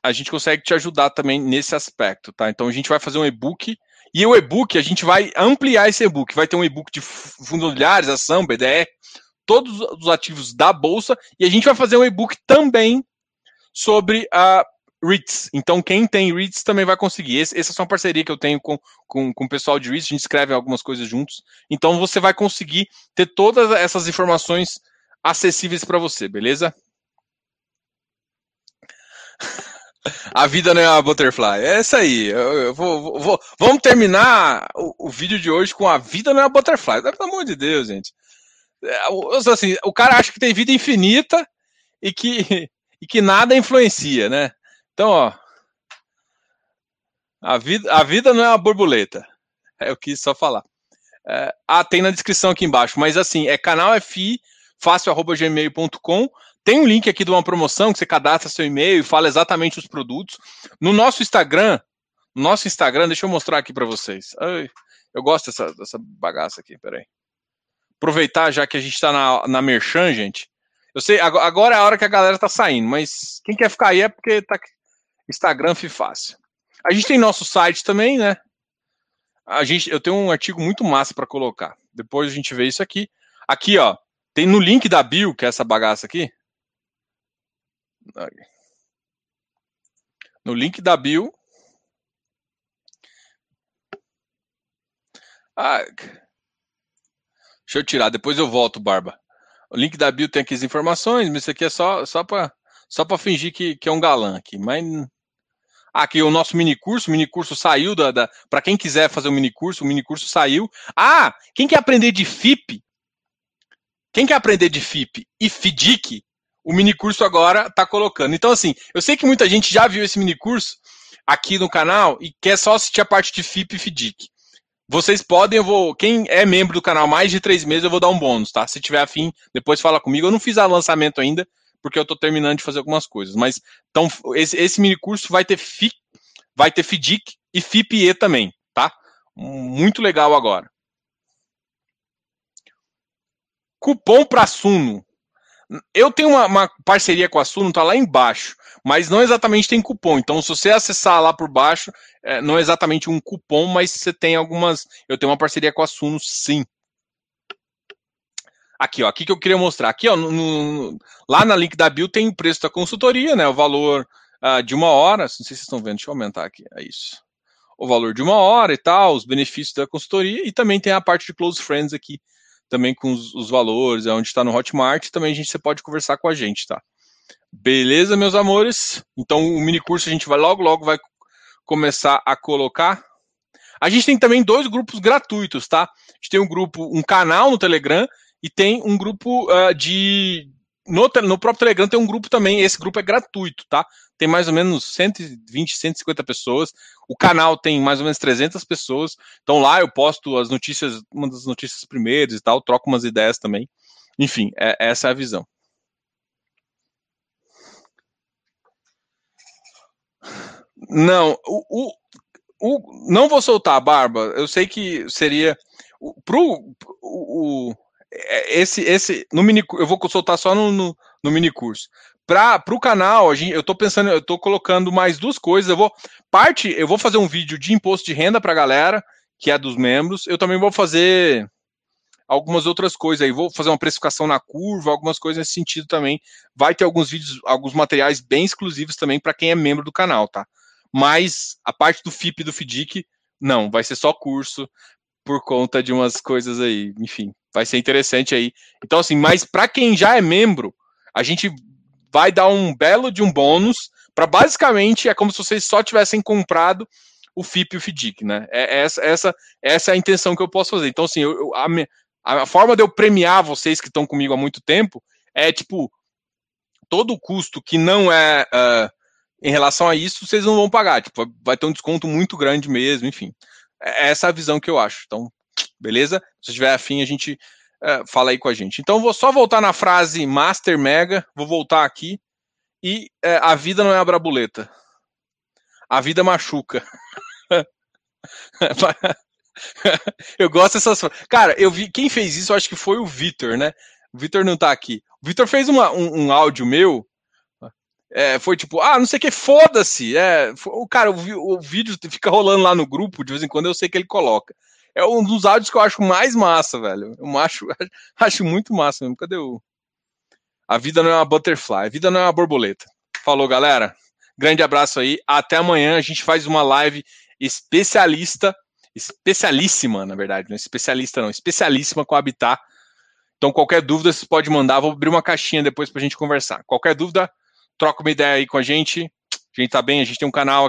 [0.03, 2.49] a gente consegue te ajudar também nesse aspecto, tá?
[2.49, 3.77] Então a gente vai fazer um e-book
[4.15, 7.65] e o e-book a gente vai ampliar esse e-book, vai ter um e-book de fundos
[7.65, 8.87] imobiliários, ação, BDR,
[9.45, 13.05] todos os ativos da bolsa e a gente vai fazer um e-book também
[13.73, 14.65] sobre a
[15.03, 15.49] REITs.
[15.53, 17.39] Então, quem tem REITs também vai conseguir.
[17.39, 20.07] Esse, essa é uma parceria que eu tenho com, com, com o pessoal de REITs,
[20.07, 21.43] a gente escreve algumas coisas juntos.
[21.71, 24.81] Então, você vai conseguir ter todas essas informações
[25.23, 26.75] acessíveis para você, beleza?
[30.35, 31.61] A vida não é uma butterfly.
[31.61, 32.29] É essa aí.
[32.29, 36.41] Eu, eu vou, vou, vamos terminar o, o, vídeo de hoje com a vida não
[36.41, 37.03] é uma butterfly.
[37.03, 38.13] Pelo amor de Deus, gente.
[38.83, 38.99] É,
[39.53, 41.47] assim, o cara acha que tem vida infinita
[42.01, 42.69] e que,
[43.01, 44.53] e que nada influencia, né?
[45.01, 45.33] Então, ó,
[47.41, 49.27] a vida, a vida não é uma borboleta.
[49.81, 50.63] É o que só falar.
[51.27, 54.39] É, ah, tem na descrição aqui embaixo, mas assim, é canal FI,
[54.79, 56.29] fácil.gmail.com.
[56.63, 59.79] Tem um link aqui de uma promoção que você cadastra seu e-mail e fala exatamente
[59.79, 60.37] os produtos.
[60.79, 61.81] No nosso Instagram,
[62.35, 64.37] nosso Instagram, deixa eu mostrar aqui para vocês.
[64.39, 64.69] Ai,
[65.15, 67.07] eu gosto dessa, dessa bagaça aqui, peraí
[67.97, 70.49] aproveitar já que a gente está na, na Merchan, gente.
[70.95, 73.89] Eu sei, agora é a hora que a galera tá saindo, mas quem quer ficar
[73.89, 74.59] aí é porque tá
[75.31, 76.37] Instagram fica fácil.
[76.85, 78.37] A gente tem nosso site também, né?
[79.47, 81.77] A gente, eu tenho um artigo muito massa para colocar.
[81.93, 83.11] Depois a gente vê isso aqui.
[83.49, 83.97] Aqui, ó,
[84.35, 86.31] tem no link da bio, que é essa bagaça aqui.
[90.45, 91.33] No link da bio.
[95.57, 95.85] Ah,
[97.71, 99.17] Deixa eu tirar, depois eu volto, Barba.
[99.71, 102.53] O link da bio tem aqui as informações, mas isso aqui é só, só para
[102.89, 104.59] só fingir que, que é um galã aqui.
[104.59, 104.85] Mas
[105.93, 109.29] aqui o nosso mini curso, o mini curso saiu da, da para quem quiser fazer
[109.29, 110.69] o mini curso, o mini curso saiu.
[110.97, 112.83] Ah, quem quer aprender de FIP?
[114.13, 116.23] Quem quer aprender de FIP e FDIC?
[116.65, 118.35] O mini curso agora está colocando.
[118.35, 120.77] Então assim, eu sei que muita gente já viu esse mini curso
[121.27, 124.29] aqui no canal e quer só assistir a parte de FIP e FDIC.
[124.93, 125.95] Vocês podem, eu vou.
[125.95, 128.67] Quem é membro do canal mais de três meses, eu vou dar um bônus, tá?
[128.67, 130.27] Se tiver afim, depois fala comigo.
[130.27, 131.47] Eu não fiz a lançamento ainda,
[131.83, 133.35] porque eu tô terminando de fazer algumas coisas.
[133.35, 135.95] Mas então, esse, esse mini curso vai ter FIC,
[136.55, 138.93] vai ter FDIC e FIPE também, tá?
[139.35, 140.71] Muito legal agora.
[143.79, 145.05] Cupom para Suno.
[145.95, 149.81] Eu tenho uma, uma, parceria com a Suno, tá lá embaixo, mas não exatamente tem
[149.81, 150.19] cupom.
[150.19, 151.93] Então, se você acessar lá por baixo,
[152.25, 154.87] é, não é exatamente um cupom, mas você tem algumas.
[155.09, 156.65] Eu tenho uma parceria com a Suno, sim.
[158.81, 159.91] Aqui, ó, aqui que eu queria mostrar.
[159.91, 160.99] Aqui, ó, no,
[161.29, 163.47] lá na link da Bill tem o preço da consultoria, né?
[163.47, 164.09] O valor
[164.43, 165.25] uh, de uma hora.
[165.25, 166.65] Não sei se vocês estão vendo, deixa eu aumentar aqui.
[166.75, 167.19] É isso.
[167.77, 171.01] O valor de uma hora e tal, os benefícios da consultoria, e também tem a
[171.01, 172.19] parte de Close Friends aqui
[172.71, 175.83] também com os, os valores, é onde está no Hotmart, também a gente você pode
[175.83, 176.81] conversar com a gente, tá?
[177.53, 179.05] Beleza, meus amores?
[179.15, 180.99] Então o mini curso a gente vai logo logo vai
[181.67, 183.05] começar a colocar.
[183.79, 185.83] A gente tem também dois grupos gratuitos, tá?
[185.83, 188.07] A gente tem um grupo, um canal no Telegram
[188.43, 190.51] e tem um grupo uh, de.
[190.87, 193.87] No, no próprio Telegram tem um grupo também, esse grupo é gratuito, tá?
[194.19, 196.73] Tem mais ou menos 120, 150 pessoas.
[197.09, 199.17] O canal tem mais ou menos 300 pessoas.
[199.43, 203.39] Então lá eu posto as notícias, uma das notícias primeiras e tal, troco umas ideias
[203.39, 203.69] também.
[204.19, 205.47] Enfim, é, essa é a visão.
[210.89, 211.93] Não, o, o,
[212.61, 214.21] o, não vou soltar a barba.
[214.37, 215.57] Eu sei que seria
[216.25, 217.75] pro o,
[218.49, 221.89] esse esse no mini eu vou soltar só no, no, no mini curso.
[222.27, 225.69] Para o canal, a gente, eu estou pensando, eu estou colocando mais duas coisas.
[225.69, 225.93] Eu vou
[226.31, 229.03] parte, eu vou fazer um vídeo de imposto de renda para a galera
[229.41, 230.27] que é dos membros.
[230.27, 231.51] Eu também vou fazer
[232.29, 233.33] algumas outras coisas aí.
[233.33, 236.21] Vou fazer uma precificação na curva, algumas coisas nesse sentido também.
[236.55, 240.29] Vai ter alguns vídeos, alguns materiais bem exclusivos também para quem é membro do canal,
[240.29, 240.47] tá?
[240.93, 243.05] Mas a parte do FIP e do FDIC,
[243.41, 244.69] não, vai ser só curso
[245.25, 246.93] por conta de umas coisas aí.
[247.01, 248.53] Enfim, vai ser interessante aí.
[248.85, 250.75] Então, assim, mas para quem já é membro,
[251.15, 251.51] a gente
[252.13, 256.21] vai dar um belo de um bônus para basicamente é como se vocês só tivessem
[256.21, 256.87] comprado
[257.35, 258.47] o FIP e o FDIC, né?
[258.51, 260.89] É essa, essa, essa é a intenção que eu posso fazer.
[260.89, 261.67] Então, assim, eu, a,
[262.43, 265.03] a forma de eu premiar vocês que estão comigo há muito tempo
[265.35, 265.91] é tipo
[266.89, 268.91] todo o custo que não é uh,
[269.43, 271.01] em relação a isso, vocês não vão pagar.
[271.01, 273.33] Tipo, vai ter um desconto muito grande mesmo, enfim.
[273.83, 275.05] É, é essa a visão que eu acho.
[275.07, 275.33] Então,
[275.79, 276.23] beleza?
[276.41, 277.39] Se tiver afim, a gente
[277.83, 278.81] uh, fala aí com a gente.
[278.81, 282.21] Então, vou só voltar na frase Master Mega, vou voltar aqui.
[282.83, 284.71] E uh, a vida não é a brabuleta.
[285.89, 286.85] A vida machuca.
[290.39, 291.01] eu gosto dessas.
[291.29, 291.91] Cara, eu vi.
[291.91, 293.73] Quem fez isso, eu acho que foi o Vitor, né?
[294.13, 295.03] O Vitor não tá aqui.
[295.23, 297.07] O Vitor fez uma, um, um áudio meu
[298.13, 300.17] é, foi tipo, ah, não sei o que, foda-se.
[300.17, 303.67] É, o cara, o, o, vídeo fica rolando lá no grupo, de vez em quando
[303.67, 304.55] eu sei que ele coloca.
[304.95, 307.15] É um dos áudios que eu acho mais massa, velho.
[307.19, 307.67] Eu acho,
[308.19, 309.17] acho muito massa mesmo.
[309.17, 309.61] Cadê o.
[310.69, 312.87] A vida não é uma butterfly, a vida não é uma borboleta.
[313.25, 313.95] Falou, galera.
[314.39, 315.19] Grande abraço aí.
[315.27, 315.97] Até amanhã.
[315.97, 317.05] A gente faz uma live
[317.39, 318.55] especialista,
[318.95, 320.49] especialíssima, na verdade.
[320.49, 322.61] Não especialista, não, especialíssima com Habitat.
[323.37, 324.81] Então, qualquer dúvida, vocês podem mandar.
[324.81, 326.63] Vou abrir uma caixinha depois pra gente conversar.
[326.67, 327.31] Qualquer dúvida,
[327.79, 329.11] troca uma ideia aí com a gente.
[329.57, 330.69] A gente tá bem, a gente tem um canal